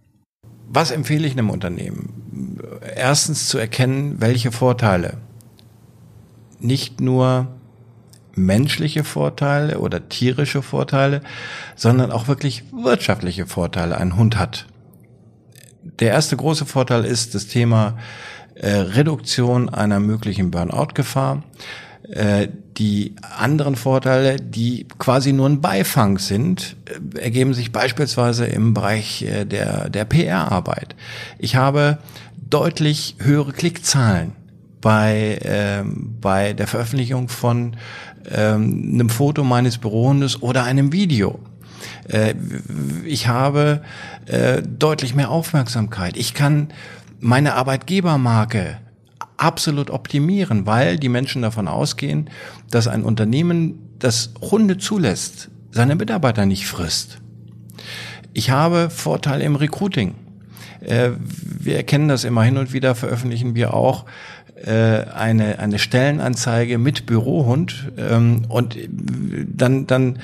Was 0.68 0.92
empfehle 0.92 1.28
ich 1.28 1.34
einem 1.34 1.50
Unternehmen? 1.50 2.60
Erstens 2.96 3.48
zu 3.48 3.58
erkennen, 3.58 4.16
welche 4.20 4.52
Vorteile 4.52 5.18
nicht 6.60 7.02
nur 7.02 7.48
menschliche 8.36 9.04
Vorteile 9.04 9.80
oder 9.80 10.08
tierische 10.10 10.62
Vorteile, 10.62 11.22
sondern 11.76 12.12
auch 12.12 12.28
wirklich 12.28 12.64
wirtschaftliche 12.72 13.46
Vorteile 13.46 13.98
ein 13.98 14.16
Hund 14.18 14.38
hat. 14.38 14.68
Der 16.00 16.10
erste 16.10 16.38
große 16.38 16.66
Vorteil 16.66 17.06
ist 17.06 17.36
das 17.36 17.48
Thema 17.48 17.98
äh, 18.56 18.70
Reduktion 18.70 19.70
einer 19.70 20.00
möglichen 20.00 20.52
Burnout-Gefahr. 20.52 21.44
Äh, 22.10 22.50
die 22.78 23.16
anderen 23.38 23.76
Vorteile, 23.76 24.38
die 24.38 24.88
quasi 24.98 25.34
nur 25.34 25.48
ein 25.48 25.62
Beifang 25.62 26.18
sind, 26.18 26.76
äh, 27.16 27.20
ergeben 27.20 27.54
sich 27.54 27.72
beispielsweise 27.72 28.46
im 28.46 28.74
Bereich 28.74 29.24
äh, 29.24 29.46
der, 29.46 29.90
der 29.90 30.06
PR-Arbeit. 30.06 30.96
Ich 31.40 31.56
habe 31.56 31.98
deutlich 32.50 33.16
höhere 33.20 33.54
Klickzahlen 33.54 34.34
bei, 34.82 35.40
ähm, 35.44 36.18
bei 36.20 36.54
der 36.54 36.68
Veröffentlichung 36.68 37.30
von 37.30 37.78
ähm, 38.30 38.92
einem 38.94 39.10
Foto 39.10 39.44
meines 39.44 39.78
Bürohundes 39.78 40.42
oder 40.42 40.64
einem 40.64 40.92
Video. 40.92 41.40
Äh, 42.08 42.36
ich 43.06 43.28
habe 43.28 43.82
äh, 44.26 44.62
deutlich 44.62 45.16
mehr 45.16 45.30
Aufmerksamkeit. 45.30 46.18
Ich 46.18 46.34
kann 46.34 46.70
meine 47.20 47.54
Arbeitgebermarke 47.54 48.80
absolut 49.38 49.90
optimieren, 49.90 50.66
weil 50.66 50.98
die 50.98 51.10
Menschen 51.10 51.42
davon 51.42 51.68
ausgehen, 51.68 52.30
dass 52.70 52.88
ein 52.88 53.04
Unternehmen, 53.04 53.90
das 54.00 54.34
Hunde 54.40 54.78
zulässt, 54.78 55.50
seine 55.72 55.96
Mitarbeiter 55.96 56.46
nicht 56.46 56.68
frisst. 56.68 57.20
Ich 58.34 58.50
habe 58.50 58.90
Vorteile 58.90 59.44
im 59.44 59.56
Recruiting. 59.56 60.16
Äh, 60.82 61.12
wir 61.20 61.76
erkennen 61.76 62.08
das 62.08 62.24
immer 62.24 62.44
hin 62.44 62.58
und 62.58 62.74
wieder, 62.74 62.96
veröffentlichen 62.96 63.56
wir 63.56 63.74
auch 63.74 64.06
eine, 64.70 65.60
eine 65.60 65.80
Stellenanzeige 65.80 66.78
mit 66.78 67.06
Bürohund 67.06 67.92
ähm, 67.98 68.44
und 68.48 68.78
dann, 68.90 69.88
dann 69.88 70.18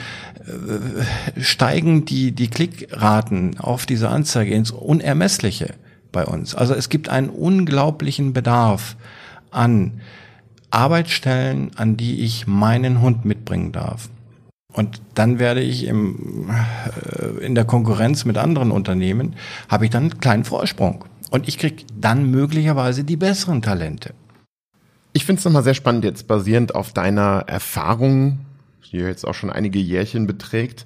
äh, 0.47 1.41
steigen 1.41 2.05
die, 2.05 2.31
die 2.31 2.47
Klickraten 2.47 3.59
auf 3.59 3.85
diese 3.85 4.09
Anzeige 4.09 4.53
ins 4.53 4.71
Unermessliche 4.71 5.73
bei 6.11 6.25
uns. 6.25 6.55
Also 6.55 6.73
es 6.73 6.89
gibt 6.89 7.09
einen 7.09 7.29
unglaublichen 7.29 8.33
Bedarf 8.33 8.95
an 9.51 10.01
Arbeitsstellen, 10.69 11.71
an 11.75 11.97
die 11.97 12.21
ich 12.21 12.47
meinen 12.47 13.01
Hund 13.01 13.25
mitbringen 13.25 13.71
darf. 13.71 14.09
Und 14.73 15.01
dann 15.15 15.39
werde 15.39 15.61
ich 15.61 15.85
im, 15.85 16.49
äh, 16.49 17.45
in 17.45 17.55
der 17.55 17.65
Konkurrenz 17.65 18.25
mit 18.25 18.37
anderen 18.37 18.71
Unternehmen, 18.71 19.35
habe 19.69 19.85
ich 19.85 19.91
dann 19.91 20.03
einen 20.03 20.19
kleinen 20.19 20.43
Vorsprung. 20.43 21.05
Und 21.31 21.47
ich 21.47 21.57
kriege 21.57 21.83
dann 21.99 22.29
möglicherweise 22.29 23.03
die 23.03 23.17
besseren 23.17 23.61
Talente. 23.61 24.13
Ich 25.17 25.25
finde 25.25 25.39
es 25.39 25.45
nochmal 25.45 25.63
sehr 25.63 25.73
spannend, 25.73 26.05
jetzt 26.05 26.27
basierend 26.27 26.75
auf 26.75 26.93
deiner 26.93 27.45
Erfahrung, 27.47 28.45
die 28.91 28.97
jetzt 28.97 29.25
auch 29.25 29.33
schon 29.33 29.49
einige 29.49 29.79
Jährchen 29.79 30.27
beträgt. 30.27 30.85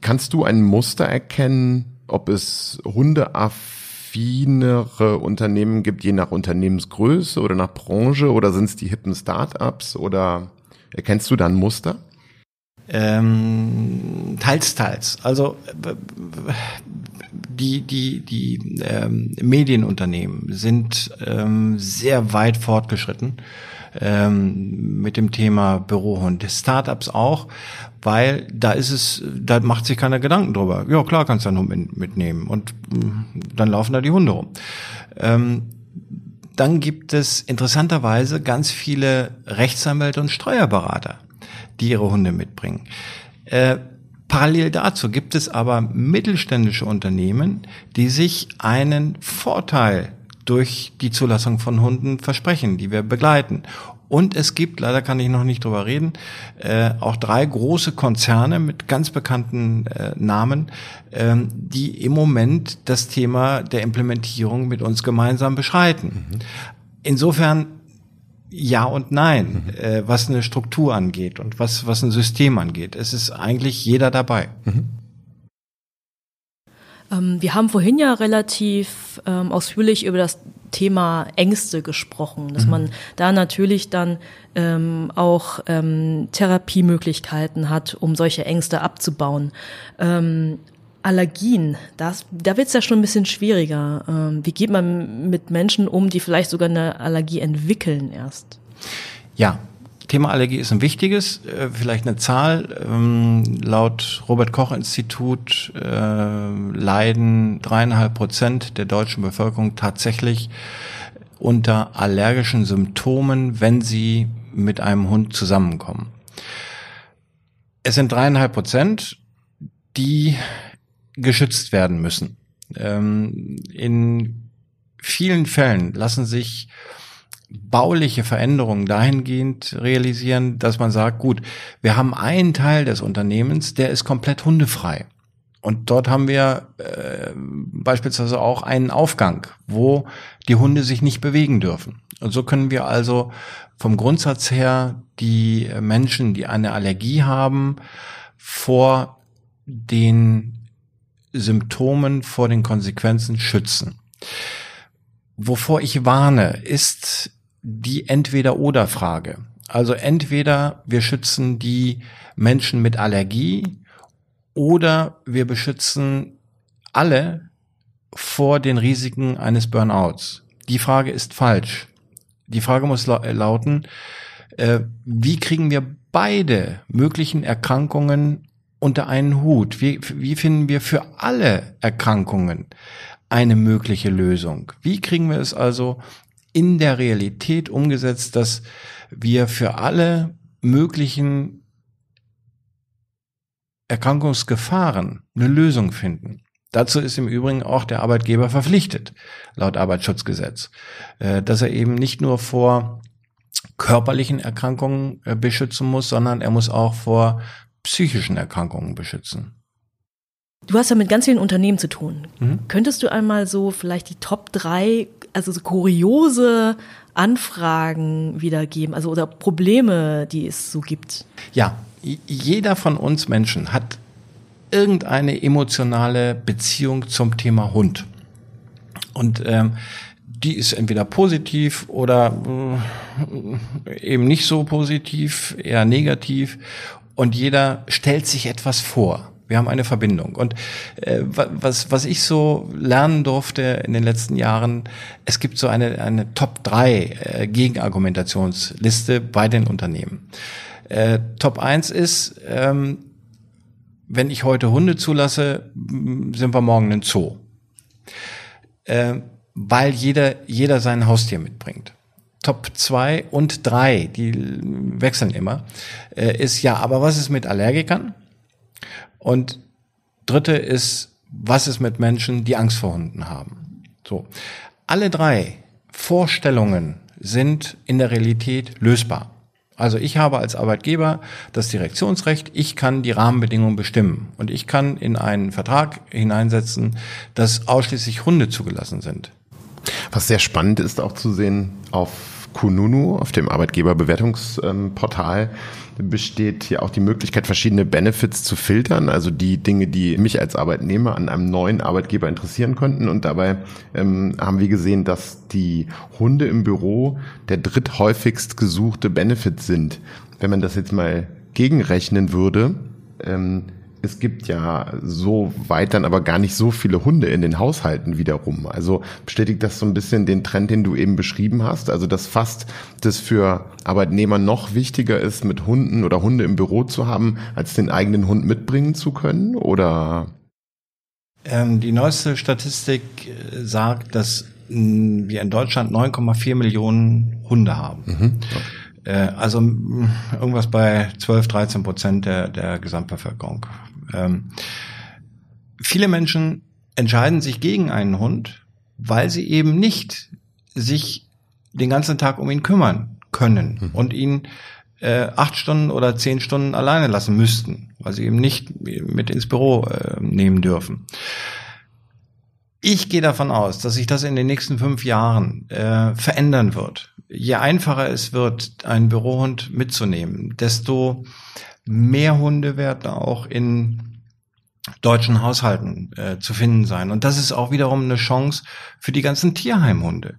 Kannst 0.00 0.32
du 0.32 0.44
ein 0.44 0.62
Muster 0.62 1.04
erkennen, 1.04 1.98
ob 2.06 2.30
es 2.30 2.80
hundeaffinere 2.86 5.18
Unternehmen 5.18 5.82
gibt, 5.82 6.04
je 6.04 6.12
nach 6.12 6.30
Unternehmensgröße 6.30 7.38
oder 7.38 7.54
nach 7.54 7.74
Branche 7.74 8.32
oder 8.32 8.50
sind 8.50 8.64
es 8.64 8.76
die 8.76 8.88
hippen 8.88 9.14
Startups 9.14 9.94
oder 9.94 10.50
erkennst 10.94 11.30
du 11.30 11.36
da 11.36 11.44
ein 11.44 11.52
Muster? 11.52 11.96
Ähm, 12.88 14.38
teils, 14.40 14.74
teils. 14.74 15.18
Also 15.22 15.58
die, 17.48 17.82
die, 17.82 18.24
die 18.24 18.80
ähm, 18.82 19.34
Medienunternehmen 19.40 20.46
sind 20.48 21.10
ähm, 21.24 21.78
sehr 21.78 22.32
weit 22.32 22.56
fortgeschritten 22.56 23.34
ähm, 24.00 25.00
mit 25.00 25.16
dem 25.16 25.30
Thema 25.30 25.78
Bürohund. 25.78 26.44
Startups 26.48 27.08
auch, 27.08 27.48
weil 28.02 28.46
da 28.52 28.72
ist 28.72 28.90
es, 28.90 29.22
da 29.34 29.60
macht 29.60 29.86
sich 29.86 29.96
keiner 29.96 30.18
Gedanken 30.18 30.54
drüber. 30.54 30.86
Ja, 30.88 31.02
klar 31.04 31.24
kannst 31.24 31.44
du 31.44 31.48
einen 31.48 31.58
Hund 31.58 31.96
mitnehmen 31.96 32.46
und 32.46 32.74
mm, 32.90 33.40
dann 33.54 33.68
laufen 33.68 33.92
da 33.92 34.00
die 34.00 34.10
Hunde 34.10 34.32
rum. 34.32 34.48
Ähm, 35.16 35.62
dann 36.56 36.80
gibt 36.80 37.12
es 37.12 37.40
interessanterweise 37.40 38.40
ganz 38.40 38.70
viele 38.70 39.32
Rechtsanwälte 39.46 40.20
und 40.20 40.30
Steuerberater, 40.30 41.18
die 41.80 41.90
ihre 41.90 42.10
Hunde 42.10 42.32
mitbringen. 42.32 42.82
Äh, 43.44 43.78
Parallel 44.28 44.70
dazu 44.70 45.10
gibt 45.10 45.34
es 45.34 45.48
aber 45.48 45.80
mittelständische 45.80 46.86
Unternehmen, 46.86 47.62
die 47.96 48.08
sich 48.08 48.48
einen 48.58 49.16
Vorteil 49.20 50.12
durch 50.44 50.92
die 51.00 51.10
Zulassung 51.10 51.58
von 51.58 51.80
Hunden 51.80 52.18
versprechen, 52.18 52.76
die 52.76 52.90
wir 52.90 53.02
begleiten. 53.02 53.62
Und 54.08 54.36
es 54.36 54.54
gibt, 54.54 54.80
leider 54.80 55.02
kann 55.02 55.18
ich 55.18 55.28
noch 55.28 55.44
nicht 55.44 55.64
drüber 55.64 55.86
reden, 55.86 56.12
äh, 56.58 56.90
auch 57.00 57.16
drei 57.16 57.44
große 57.44 57.92
Konzerne 57.92 58.60
mit 58.60 58.86
ganz 58.86 59.10
bekannten 59.10 59.86
äh, 59.86 60.12
Namen, 60.16 60.70
ähm, 61.10 61.48
die 61.52 62.02
im 62.02 62.12
Moment 62.12 62.78
das 62.84 63.08
Thema 63.08 63.62
der 63.62 63.82
Implementierung 63.82 64.68
mit 64.68 64.82
uns 64.82 65.02
gemeinsam 65.02 65.54
beschreiten. 65.54 66.26
Mhm. 66.30 66.38
Insofern 67.02 67.66
ja 68.54 68.84
und 68.84 69.10
nein, 69.10 69.64
mhm. 69.66 69.84
äh, 69.84 70.08
was 70.08 70.28
eine 70.28 70.42
Struktur 70.42 70.94
angeht 70.94 71.40
und 71.40 71.58
was, 71.58 71.86
was 71.86 72.02
ein 72.02 72.12
System 72.12 72.58
angeht. 72.58 72.94
Es 72.94 73.12
ist 73.12 73.30
eigentlich 73.30 73.84
jeder 73.84 74.10
dabei. 74.10 74.48
Mhm. 74.64 74.88
Ähm, 77.10 77.42
wir 77.42 77.54
haben 77.54 77.68
vorhin 77.68 77.98
ja 77.98 78.14
relativ 78.14 79.20
ähm, 79.26 79.50
ausführlich 79.50 80.06
über 80.06 80.18
das 80.18 80.38
Thema 80.70 81.26
Ängste 81.36 81.82
gesprochen, 81.82 82.52
dass 82.52 82.64
mhm. 82.64 82.70
man 82.70 82.90
da 83.16 83.32
natürlich 83.32 83.90
dann 83.90 84.18
ähm, 84.54 85.10
auch 85.14 85.60
ähm, 85.66 86.28
Therapiemöglichkeiten 86.32 87.70
hat, 87.70 87.94
um 87.94 88.14
solche 88.16 88.44
Ängste 88.44 88.80
abzubauen. 88.80 89.52
Ähm, 89.98 90.58
Allergien, 91.04 91.76
das, 91.98 92.24
da 92.30 92.56
wird 92.56 92.68
es 92.68 92.72
ja 92.72 92.80
schon 92.80 92.98
ein 92.98 93.02
bisschen 93.02 93.26
schwieriger. 93.26 94.04
Ähm, 94.08 94.40
wie 94.44 94.52
geht 94.52 94.70
man 94.70 95.28
mit 95.28 95.50
Menschen 95.50 95.86
um, 95.86 96.08
die 96.08 96.18
vielleicht 96.18 96.48
sogar 96.48 96.70
eine 96.70 96.98
Allergie 96.98 97.40
entwickeln 97.40 98.10
erst? 98.10 98.58
Ja, 99.36 99.58
Thema 100.08 100.30
Allergie 100.30 100.56
ist 100.56 100.72
ein 100.72 100.80
wichtiges. 100.80 101.44
Äh, 101.44 101.68
vielleicht 101.70 102.06
eine 102.06 102.16
Zahl. 102.16 102.82
Ähm, 102.88 103.60
laut 103.62 104.22
Robert 104.30 104.52
Koch 104.52 104.72
Institut 104.72 105.74
äh, 105.74 106.48
leiden 106.72 107.60
dreieinhalb 107.60 108.14
Prozent 108.14 108.78
der 108.78 108.86
deutschen 108.86 109.22
Bevölkerung 109.22 109.76
tatsächlich 109.76 110.48
unter 111.38 112.00
allergischen 112.00 112.64
Symptomen, 112.64 113.60
wenn 113.60 113.82
sie 113.82 114.28
mit 114.54 114.80
einem 114.80 115.10
Hund 115.10 115.34
zusammenkommen. 115.34 116.06
Es 117.82 117.94
sind 117.94 118.10
dreieinhalb 118.10 118.54
Prozent, 118.54 119.18
die 119.98 120.36
geschützt 121.16 121.72
werden 121.72 122.00
müssen. 122.00 122.36
Ähm, 122.76 123.56
in 123.72 124.50
vielen 125.00 125.46
Fällen 125.46 125.92
lassen 125.92 126.24
sich 126.26 126.68
bauliche 127.50 128.24
Veränderungen 128.24 128.86
dahingehend 128.86 129.76
realisieren, 129.80 130.58
dass 130.58 130.78
man 130.78 130.90
sagt, 130.90 131.18
gut, 131.18 131.40
wir 131.82 131.96
haben 131.96 132.14
einen 132.14 132.54
Teil 132.54 132.84
des 132.84 133.00
Unternehmens, 133.00 133.74
der 133.74 133.90
ist 133.90 134.04
komplett 134.04 134.44
hundefrei. 134.44 135.06
Und 135.60 135.88
dort 135.88 136.08
haben 136.08 136.28
wir 136.28 136.68
äh, 136.78 137.30
beispielsweise 137.36 138.38
auch 138.38 138.62
einen 138.62 138.90
Aufgang, 138.90 139.46
wo 139.66 140.06
die 140.48 140.56
Hunde 140.56 140.82
sich 140.82 141.00
nicht 141.00 141.20
bewegen 141.20 141.60
dürfen. 141.60 142.02
Und 142.20 142.32
so 142.32 142.42
können 142.42 142.70
wir 142.70 142.86
also 142.86 143.32
vom 143.76 143.96
Grundsatz 143.96 144.50
her 144.50 145.02
die 145.20 145.70
Menschen, 145.80 146.34
die 146.34 146.46
eine 146.46 146.72
Allergie 146.72 147.22
haben, 147.22 147.76
vor 148.36 149.18
den 149.66 150.53
Symptomen, 151.34 152.22
vor 152.22 152.48
den 152.48 152.62
Konsequenzen 152.62 153.38
schützen. 153.38 153.98
Wovor 155.36 155.80
ich 155.80 156.04
warne, 156.04 156.62
ist 156.62 157.30
die 157.62 158.08
Entweder-Oder-Frage. 158.08 159.38
Also 159.68 159.94
entweder 159.94 160.82
wir 160.86 161.00
schützen 161.00 161.58
die 161.58 162.00
Menschen 162.36 162.80
mit 162.82 162.96
Allergie 162.96 163.78
oder 164.54 165.20
wir 165.26 165.46
beschützen 165.46 166.38
alle 166.92 167.50
vor 168.14 168.60
den 168.60 168.78
Risiken 168.78 169.36
eines 169.36 169.68
Burnouts. 169.68 170.44
Die 170.68 170.78
Frage 170.78 171.10
ist 171.10 171.34
falsch. 171.34 171.88
Die 172.46 172.60
Frage 172.60 172.86
muss 172.86 173.06
lauten, 173.06 173.88
äh, 174.56 174.80
wie 175.04 175.40
kriegen 175.40 175.70
wir 175.70 175.96
beide 176.12 176.80
möglichen 176.86 177.42
Erkrankungen 177.42 178.46
unter 178.84 179.08
einen 179.08 179.40
Hut? 179.40 179.80
Wie, 179.80 179.98
wie 180.14 180.36
finden 180.36 180.68
wir 180.68 180.82
für 180.82 181.06
alle 181.16 181.74
Erkrankungen 181.80 182.66
eine 183.30 183.56
mögliche 183.56 184.10
Lösung? 184.10 184.72
Wie 184.82 185.00
kriegen 185.00 185.30
wir 185.30 185.38
es 185.38 185.54
also 185.54 186.02
in 186.52 186.78
der 186.78 186.98
Realität 186.98 187.70
umgesetzt, 187.70 188.36
dass 188.36 188.60
wir 189.10 189.48
für 189.48 189.78
alle 189.78 190.38
möglichen 190.60 191.64
Erkrankungsgefahren 193.88 195.22
eine 195.34 195.48
Lösung 195.48 195.90
finden? 195.90 196.42
Dazu 196.70 197.00
ist 197.00 197.16
im 197.16 197.26
Übrigen 197.26 197.62
auch 197.62 197.84
der 197.84 198.02
Arbeitgeber 198.02 198.50
verpflichtet, 198.50 199.14
laut 199.56 199.78
Arbeitsschutzgesetz, 199.78 200.70
äh, 201.20 201.42
dass 201.42 201.62
er 201.62 201.70
eben 201.70 201.94
nicht 201.94 202.20
nur 202.20 202.36
vor 202.36 203.00
körperlichen 203.78 204.40
Erkrankungen 204.40 205.22
äh, 205.24 205.34
beschützen 205.34 205.86
muss, 205.86 206.10
sondern 206.10 206.42
er 206.42 206.50
muss 206.50 206.68
auch 206.68 206.92
vor 206.92 207.40
psychischen 207.84 208.36
Erkrankungen 208.36 208.96
beschützen. 208.96 209.52
Du 210.66 210.78
hast 210.78 210.88
ja 210.88 210.96
mit 210.96 211.08
ganz 211.08 211.26
vielen 211.26 211.38
Unternehmen 211.38 211.78
zu 211.78 211.88
tun. 211.88 212.26
Mhm. 212.40 212.60
Könntest 212.68 213.02
du 213.02 213.12
einmal 213.12 213.46
so 213.46 213.70
vielleicht 213.70 214.10
die 214.10 214.14
Top 214.16 214.50
drei, 214.50 215.06
also 215.32 215.52
so 215.52 215.60
kuriose 215.60 216.76
Anfragen 217.12 218.40
wiedergeben, 218.40 218.94
also 218.94 219.10
oder 219.10 219.26
Probleme, 219.26 220.26
die 220.26 220.46
es 220.46 220.72
so 220.72 220.80
gibt? 220.80 221.26
Ja, 221.52 221.78
jeder 222.02 222.76
von 222.76 222.96
uns 222.96 223.28
Menschen 223.28 223.72
hat 223.72 223.98
irgendeine 224.70 225.42
emotionale 225.42 226.34
Beziehung 226.34 227.08
zum 227.08 227.36
Thema 227.36 227.72
Hund. 227.72 228.06
Und 229.12 229.42
ähm, 229.46 229.76
die 230.26 230.56
ist 230.56 230.72
entweder 230.72 231.04
positiv 231.04 231.88
oder 231.88 232.36
äh, 233.86 234.00
eben 234.00 234.26
nicht 234.26 234.46
so 234.46 234.64
positiv, 234.64 235.56
eher 235.62 235.84
negativ 235.84 236.58
und 237.14 237.34
jeder 237.34 237.84
stellt 237.88 238.26
sich 238.26 238.46
etwas 238.46 238.80
vor. 238.80 239.32
Wir 239.46 239.58
haben 239.58 239.68
eine 239.68 239.84
Verbindung. 239.84 240.36
Und 240.36 240.54
äh, 241.02 241.20
was, 241.22 241.90
was 241.90 242.06
ich 242.06 242.22
so 242.22 242.70
lernen 242.74 243.24
durfte 243.24 243.82
in 243.84 243.92
den 243.92 244.02
letzten 244.02 244.36
Jahren, 244.36 244.84
es 245.26 245.38
gibt 245.38 245.58
so 245.58 245.68
eine, 245.68 246.00
eine 246.02 246.32
Top 246.34 246.64
3 246.64 246.92
äh, 246.94 247.46
Gegenargumentationsliste 247.46 249.20
bei 249.20 249.48
den 249.48 249.66
Unternehmen. 249.66 250.28
Äh, 250.88 251.18
Top 251.38 251.58
1 251.58 251.90
ist, 251.90 252.40
ähm, 252.48 252.98
wenn 254.08 254.30
ich 254.30 254.44
heute 254.44 254.70
Hunde 254.70 254.96
zulasse, 254.96 255.70
sind 255.74 256.54
wir 256.54 256.60
morgen 256.60 256.90
in 256.90 257.02
Zoo. 257.02 257.36
Äh, 258.84 259.16
weil 259.54 259.92
jeder, 259.92 260.46
jeder 260.46 260.80
sein 260.80 261.06
Haustier 261.06 261.38
mitbringt. 261.38 261.92
Top 262.44 262.70
2 262.74 263.24
und 263.30 263.66
3, 263.66 264.10
die 264.14 264.32
wechseln 264.60 265.30
immer, 265.30 265.64
äh, 266.14 266.36
ist 266.36 266.62
ja, 266.62 266.76
aber 266.76 267.00
was 267.00 267.16
ist 267.16 267.30
mit 267.30 267.46
Allergikern? 267.46 268.14
Und 269.18 269.58
dritte 270.26 270.52
ist, 270.52 271.10
was 271.30 271.66
ist 271.66 271.80
mit 271.80 271.98
Menschen, 271.98 272.44
die 272.44 272.56
Angst 272.56 272.76
vor 272.76 272.92
Hunden 272.92 273.28
haben? 273.28 273.82
So. 274.06 274.26
Alle 274.86 275.08
drei 275.08 275.56
Vorstellungen 275.90 277.00
sind 277.18 277.78
in 277.86 277.98
der 277.98 278.10
Realität 278.10 278.80
lösbar. 278.80 279.30
Also 279.76 279.96
ich 279.96 280.18
habe 280.18 280.38
als 280.38 280.54
Arbeitgeber 280.54 281.20
das 281.52 281.68
Direktionsrecht, 281.68 282.50
ich 282.52 282.76
kann 282.76 283.02
die 283.02 283.10
Rahmenbedingungen 283.10 283.74
bestimmen 283.74 284.28
und 284.36 284.50
ich 284.50 284.66
kann 284.66 284.98
in 284.98 285.16
einen 285.16 285.50
Vertrag 285.50 286.00
hineinsetzen, 286.10 286.96
dass 287.34 287.66
ausschließlich 287.66 288.26
Hunde 288.26 288.50
zugelassen 288.50 289.00
sind. 289.00 289.32
Was 290.12 290.28
sehr 290.28 290.38
spannend 290.38 290.78
ist 290.78 291.00
auch 291.00 291.12
zu 291.12 291.32
sehen 291.32 291.72
auf 291.90 292.10
Kununu, 292.54 293.16
auf 293.16 293.32
dem 293.32 293.50
Arbeitgeberbewertungsportal, 293.50 295.50
besteht 295.98 296.64
hier 296.64 296.82
auch 296.82 296.90
die 296.90 297.00
Möglichkeit, 297.00 297.46
verschiedene 297.46 297.84
Benefits 297.84 298.42
zu 298.42 298.56
filtern, 298.56 299.08
also 299.08 299.30
die 299.30 299.58
Dinge, 299.58 299.86
die 299.86 300.16
mich 300.16 300.40
als 300.40 300.56
Arbeitnehmer 300.56 301.16
an 301.16 301.28
einem 301.28 301.50
neuen 301.50 301.80
Arbeitgeber 301.80 302.28
interessieren 302.28 302.74
könnten. 302.74 303.08
Und 303.08 303.24
dabei 303.24 303.58
ähm, 303.94 304.36
haben 304.40 304.58
wir 304.58 304.68
gesehen, 304.68 305.04
dass 305.04 305.46
die 305.48 305.86
Hunde 306.18 306.46
im 306.46 306.64
Büro 306.64 307.18
der 307.48 307.58
dritthäufigst 307.58 308.56
gesuchte 308.56 309.10
Benefit 309.10 309.60
sind. 309.60 310.00
Wenn 310.40 310.50
man 310.50 310.60
das 310.60 310.74
jetzt 310.74 310.92
mal 310.92 311.28
gegenrechnen 311.52 312.32
würde, 312.32 312.74
ähm, 313.22 313.64
es 314.04 314.18
gibt 314.18 314.46
ja 314.46 314.92
so 315.02 315.52
weit 315.68 315.94
dann 315.94 316.04
aber 316.04 316.20
gar 316.20 316.38
nicht 316.38 316.54
so 316.54 316.70
viele 316.70 317.04
Hunde 317.04 317.28
in 317.28 317.42
den 317.42 317.58
Haushalten 317.58 318.18
wiederum. 318.18 318.66
Also 318.66 319.02
bestätigt 319.24 319.62
das 319.62 319.78
so 319.78 319.86
ein 319.86 319.94
bisschen 319.94 320.26
den 320.26 320.44
Trend, 320.44 320.70
den 320.70 320.84
du 320.84 320.94
eben 320.94 321.16
beschrieben 321.16 321.62
hast. 321.62 321.90
Also 321.90 322.06
dass 322.06 322.26
fast 322.26 322.66
das 323.00 323.18
für 323.18 323.66
Arbeitnehmer 323.84 324.38
noch 324.38 324.74
wichtiger 324.74 325.18
ist, 325.18 325.44
mit 325.44 325.66
Hunden 325.66 326.04
oder 326.04 326.22
Hunde 326.22 326.44
im 326.44 326.56
Büro 326.56 326.84
zu 326.84 327.06
haben, 327.06 327.38
als 327.54 327.74
den 327.74 327.90
eigenen 327.90 328.28
Hund 328.28 328.44
mitbringen 328.44 328.94
zu 328.94 329.12
können? 329.12 329.56
Oder? 329.56 330.26
Ähm, 331.44 331.80
die 331.80 331.92
neueste 331.92 332.36
Statistik 332.36 333.02
äh, 333.26 333.64
sagt, 333.64 334.14
dass 334.14 334.46
mh, 334.68 335.28
wir 335.28 335.42
in 335.42 335.50
Deutschland 335.50 335.90
9,4 335.92 336.54
Millionen 336.54 337.42
Hunde 337.48 337.76
haben. 337.76 338.02
Mhm. 338.06 338.32
Okay. 338.50 338.62
Äh, 339.04 339.28
also 339.36 339.60
irgendwas 339.60 340.70
bei 340.70 341.08
12, 341.18 341.48
13 341.48 341.82
Prozent 341.82 342.24
der, 342.24 342.48
der 342.48 342.78
Gesamtbevölkerung. 342.78 343.66
Ähm, 344.12 344.50
viele 345.80 346.08
Menschen 346.08 346.62
entscheiden 346.96 347.40
sich 347.40 347.60
gegen 347.60 347.90
einen 347.90 348.18
Hund, 348.18 348.64
weil 348.98 349.30
sie 349.30 349.48
eben 349.48 349.78
nicht 349.78 350.30
sich 350.74 351.26
den 351.72 351.90
ganzen 351.90 352.18
Tag 352.18 352.38
um 352.38 352.50
ihn 352.50 352.62
kümmern 352.62 353.16
können 353.32 353.78
mhm. 353.80 353.90
und 353.92 354.12
ihn 354.12 354.48
äh, 355.00 355.28
acht 355.36 355.56
Stunden 355.56 355.90
oder 355.90 356.16
zehn 356.16 356.40
Stunden 356.40 356.74
alleine 356.74 357.08
lassen 357.08 357.36
müssten, 357.36 357.92
weil 357.98 358.12
sie 358.12 358.24
eben 358.24 358.36
nicht 358.36 358.80
mit 358.80 359.30
ins 359.30 359.48
Büro 359.48 359.84
äh, 359.84 360.16
nehmen 360.20 360.62
dürfen. 360.62 361.06
Ich 362.80 363.08
gehe 363.08 363.20
davon 363.20 363.50
aus, 363.50 363.78
dass 363.78 363.94
sich 363.94 364.06
das 364.06 364.24
in 364.24 364.36
den 364.36 364.46
nächsten 364.46 364.78
fünf 364.78 365.04
Jahren 365.04 365.68
äh, 365.70 366.14
verändern 366.14 366.74
wird. 366.74 367.14
Je 367.28 367.54
einfacher 367.54 368.08
es 368.10 368.32
wird, 368.32 368.84
einen 368.84 369.08
Bürohund 369.08 369.72
mitzunehmen, 369.72 370.54
desto 370.58 371.24
mehr 371.86 372.38
Hunde 372.38 372.76
werden 372.76 373.06
auch 373.10 373.46
in 373.46 374.22
deutschen 375.00 375.42
Haushalten 375.42 376.10
äh, 376.16 376.38
zu 376.38 376.54
finden 376.54 376.84
sein. 376.84 377.10
Und 377.10 377.24
das 377.24 377.38
ist 377.38 377.52
auch 377.52 377.70
wiederum 377.70 378.04
eine 378.04 378.16
Chance 378.16 378.64
für 378.98 379.12
die 379.12 379.22
ganzen 379.22 379.54
Tierheimhunde. 379.54 380.38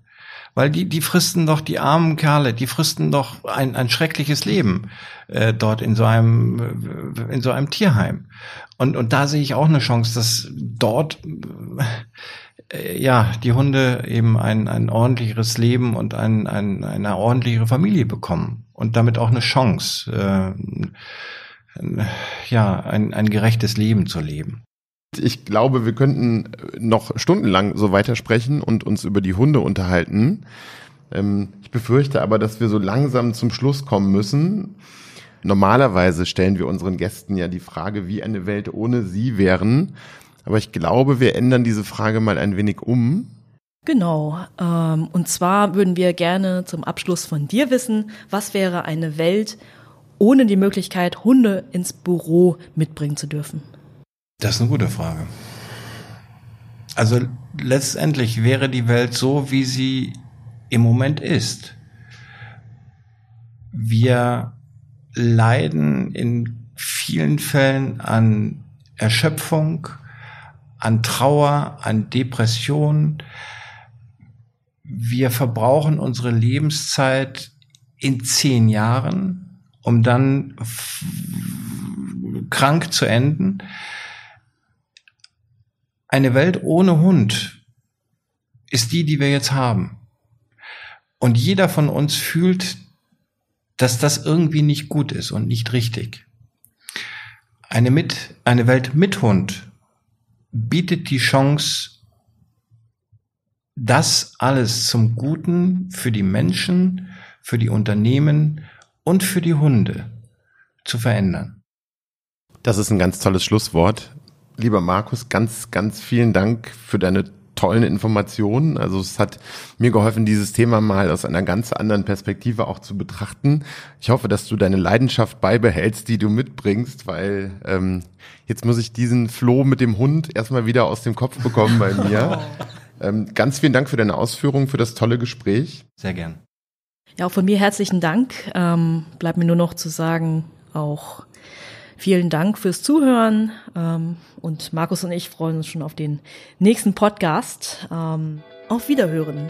Weil 0.53 0.69
die, 0.69 0.87
die 0.87 1.01
fristen 1.01 1.45
doch, 1.45 1.59
die 1.59 1.79
armen 1.79 2.15
Kerle, 2.15 2.53
die 2.53 2.67
fristen 2.67 3.11
doch 3.11 3.43
ein, 3.43 3.75
ein 3.75 3.89
schreckliches 3.89 4.45
Leben 4.45 4.89
äh, 5.27 5.53
dort 5.53 5.81
in 5.81 5.95
so 5.95 6.05
einem, 6.05 7.13
in 7.29 7.41
so 7.41 7.51
einem 7.51 7.69
Tierheim. 7.69 8.27
Und, 8.77 8.95
und 8.95 9.11
da 9.11 9.27
sehe 9.27 9.41
ich 9.41 9.53
auch 9.53 9.65
eine 9.65 9.79
Chance, 9.79 10.13
dass 10.13 10.47
dort 10.53 11.19
äh, 12.71 12.97
ja 12.97 13.31
die 13.43 13.51
Hunde 13.51 14.05
eben 14.07 14.37
ein, 14.37 14.67
ein 14.67 14.89
ordentlicheres 14.89 15.57
Leben 15.57 15.95
und 15.95 16.13
ein, 16.13 16.47
ein, 16.47 16.83
eine 16.83 17.17
ordentlichere 17.17 17.67
Familie 17.67 18.05
bekommen 18.05 18.64
und 18.75 18.95
damit 18.95 19.17
auch 19.17 19.29
eine 19.29 19.39
Chance, 19.39 20.53
äh, 21.79 22.03
ja, 22.49 22.79
ein, 22.81 23.13
ein 23.13 23.29
gerechtes 23.29 23.77
Leben 23.77 24.05
zu 24.05 24.19
leben. 24.19 24.63
Ich 25.17 25.45
glaube, 25.45 25.85
wir 25.85 25.93
könnten 25.93 26.51
noch 26.77 27.17
stundenlang 27.17 27.77
so 27.77 27.91
weitersprechen 27.91 28.61
und 28.61 28.83
uns 28.83 29.05
über 29.05 29.21
die 29.21 29.33
Hunde 29.33 29.61
unterhalten. 29.61 30.45
Ähm, 31.11 31.49
ich 31.61 31.71
befürchte 31.71 32.21
aber, 32.21 32.37
dass 32.37 32.59
wir 32.59 32.69
so 32.69 32.77
langsam 32.77 33.33
zum 33.33 33.49
Schluss 33.49 33.85
kommen 33.85 34.11
müssen. 34.11 34.75
Normalerweise 35.43 36.25
stellen 36.25 36.57
wir 36.57 36.67
unseren 36.67 36.97
Gästen 36.97 37.37
ja 37.37 37.47
die 37.47 37.59
Frage, 37.59 38.07
wie 38.07 38.23
eine 38.23 38.45
Welt 38.45 38.73
ohne 38.73 39.03
sie 39.03 39.37
wären. 39.37 39.93
Aber 40.43 40.57
ich 40.57 40.71
glaube, 40.71 41.19
wir 41.19 41.35
ändern 41.35 41.63
diese 41.63 41.83
Frage 41.83 42.19
mal 42.19 42.37
ein 42.37 42.57
wenig 42.57 42.81
um. 42.81 43.27
Genau. 43.85 44.39
Ähm, 44.59 45.07
und 45.11 45.27
zwar 45.27 45.75
würden 45.75 45.95
wir 45.95 46.13
gerne 46.13 46.65
zum 46.65 46.83
Abschluss 46.83 47.25
von 47.25 47.47
dir 47.47 47.69
wissen, 47.69 48.09
was 48.29 48.53
wäre 48.53 48.85
eine 48.85 49.17
Welt 49.17 49.57
ohne 50.17 50.45
die 50.45 50.55
Möglichkeit, 50.55 51.23
Hunde 51.23 51.65
ins 51.71 51.93
Büro 51.93 52.57
mitbringen 52.75 53.17
zu 53.17 53.27
dürfen? 53.27 53.61
Das 54.39 54.55
ist 54.55 54.61
eine 54.61 54.69
gute 54.69 54.87
Frage. 54.87 55.27
Also 56.95 57.21
letztendlich 57.61 58.43
wäre 58.43 58.69
die 58.69 58.87
Welt 58.87 59.13
so, 59.13 59.51
wie 59.51 59.65
sie 59.65 60.13
im 60.69 60.81
Moment 60.81 61.19
ist. 61.19 61.75
Wir 63.71 64.53
leiden 65.13 66.11
in 66.13 66.69
vielen 66.75 67.39
Fällen 67.39 68.01
an 68.01 68.63
Erschöpfung, 68.97 69.87
an 70.79 71.03
Trauer, 71.03 71.77
an 71.81 72.09
Depression. 72.09 73.17
Wir 74.97 75.29
verbrauchen 75.31 75.99
unsere 75.99 76.31
Lebenszeit 76.31 77.51
in 77.97 78.23
zehn 78.23 78.69
Jahren, 78.69 79.61
um 79.81 80.03
dann 80.03 80.55
krank 82.49 82.93
zu 82.93 83.05
enden. 83.05 83.57
Eine 86.07 86.33
Welt 86.33 86.61
ohne 86.63 86.99
Hund 86.99 87.65
ist 88.69 88.91
die, 88.91 89.03
die 89.03 89.19
wir 89.19 89.29
jetzt 89.29 89.51
haben. 89.51 89.97
Und 91.19 91.37
jeder 91.37 91.69
von 91.69 91.89
uns 91.89 92.15
fühlt, 92.15 92.77
dass 93.77 93.99
das 93.99 94.25
irgendwie 94.25 94.61
nicht 94.61 94.89
gut 94.89 95.11
ist 95.11 95.31
und 95.31 95.47
nicht 95.47 95.73
richtig. 95.73 96.25
Eine, 97.67 97.91
mit, 97.91 98.35
eine 98.45 98.67
Welt 98.67 98.95
mit 98.95 99.21
Hund 99.21 99.71
bietet 100.51 101.09
die 101.09 101.17
Chance, 101.17 101.94
das 103.75 104.33
alles 104.39 104.87
zum 104.87 105.15
Guten 105.15 105.89
für 105.91 106.11
die 106.11 106.23
Menschen, 106.23 107.09
für 107.41 107.57
die 107.57 107.69
Unternehmen 107.69 108.61
und 109.03 109.23
für 109.23 109.41
die 109.41 109.53
Hunde 109.53 110.09
zu 110.83 110.97
verändern. 110.97 111.61
Das 112.63 112.77
ist 112.77 112.89
ein 112.89 112.99
ganz 112.99 113.19
tolles 113.19 113.43
Schlusswort 113.43 114.15
lieber 114.57 114.81
Markus, 114.81 115.29
ganz, 115.29 115.71
ganz 115.71 115.99
vielen 115.99 116.33
Dank 116.33 116.69
für 116.69 116.99
deine 116.99 117.25
tollen 117.55 117.83
Informationen. 117.83 118.77
Also 118.77 118.99
es 118.99 119.17
hat 119.17 119.39
mir 119.77 119.91
geholfen, 119.91 120.25
dieses 120.25 120.51
Thema 120.51 120.81
mal 120.81 121.09
aus 121.09 121.23
einer 121.23 121.41
ganz 121.41 121.71
anderen 121.71 122.03
Perspektive 122.03 122.67
auch 122.67 122.79
zu 122.79 122.97
betrachten. 122.97 123.63
Ich 124.01 124.09
hoffe, 124.09 124.27
dass 124.27 124.47
du 124.47 124.57
deine 124.57 124.75
Leidenschaft 124.75 125.39
beibehältst, 125.39 126.07
die 126.09 126.17
du 126.17 126.29
mitbringst, 126.29 127.07
weil 127.07 127.51
ähm, 127.63 128.03
jetzt 128.45 128.65
muss 128.65 128.77
ich 128.77 128.91
diesen 128.91 129.29
Floh 129.29 129.63
mit 129.63 129.79
dem 129.79 129.97
Hund 129.97 130.35
erstmal 130.35 130.65
wieder 130.65 130.85
aus 130.85 131.01
dem 131.01 131.15
Kopf 131.15 131.41
bekommen 131.41 131.79
bei 131.79 131.93
mir. 131.93 132.41
ähm, 133.01 133.33
ganz 133.33 133.59
vielen 133.59 133.73
Dank 133.73 133.89
für 133.89 133.97
deine 133.97 134.15
Ausführungen, 134.15 134.67
für 134.67 134.77
das 134.77 134.95
tolle 134.95 135.17
Gespräch. 135.17 135.85
Sehr 135.95 136.13
gern. 136.13 136.39
Ja, 137.17 137.27
auch 137.27 137.31
von 137.31 137.45
mir 137.45 137.57
herzlichen 137.57 138.01
Dank. 138.01 138.33
Ähm, 138.53 139.05
bleibt 139.19 139.37
mir 139.37 139.45
nur 139.45 139.55
noch 139.55 139.73
zu 139.73 139.89
sagen, 139.89 140.45
auch 140.73 141.25
Vielen 141.97 142.29
Dank 142.29 142.57
fürs 142.57 142.81
Zuhören 142.81 143.51
ähm, 143.75 144.17
und 144.41 144.73
Markus 144.73 145.03
und 145.03 145.11
ich 145.11 145.29
freuen 145.29 145.57
uns 145.57 145.67
schon 145.67 145.81
auf 145.81 145.93
den 145.93 146.19
nächsten 146.59 146.93
Podcast. 146.93 147.87
Ähm, 147.91 148.43
auf 148.67 148.89
Wiederhören. 148.89 149.49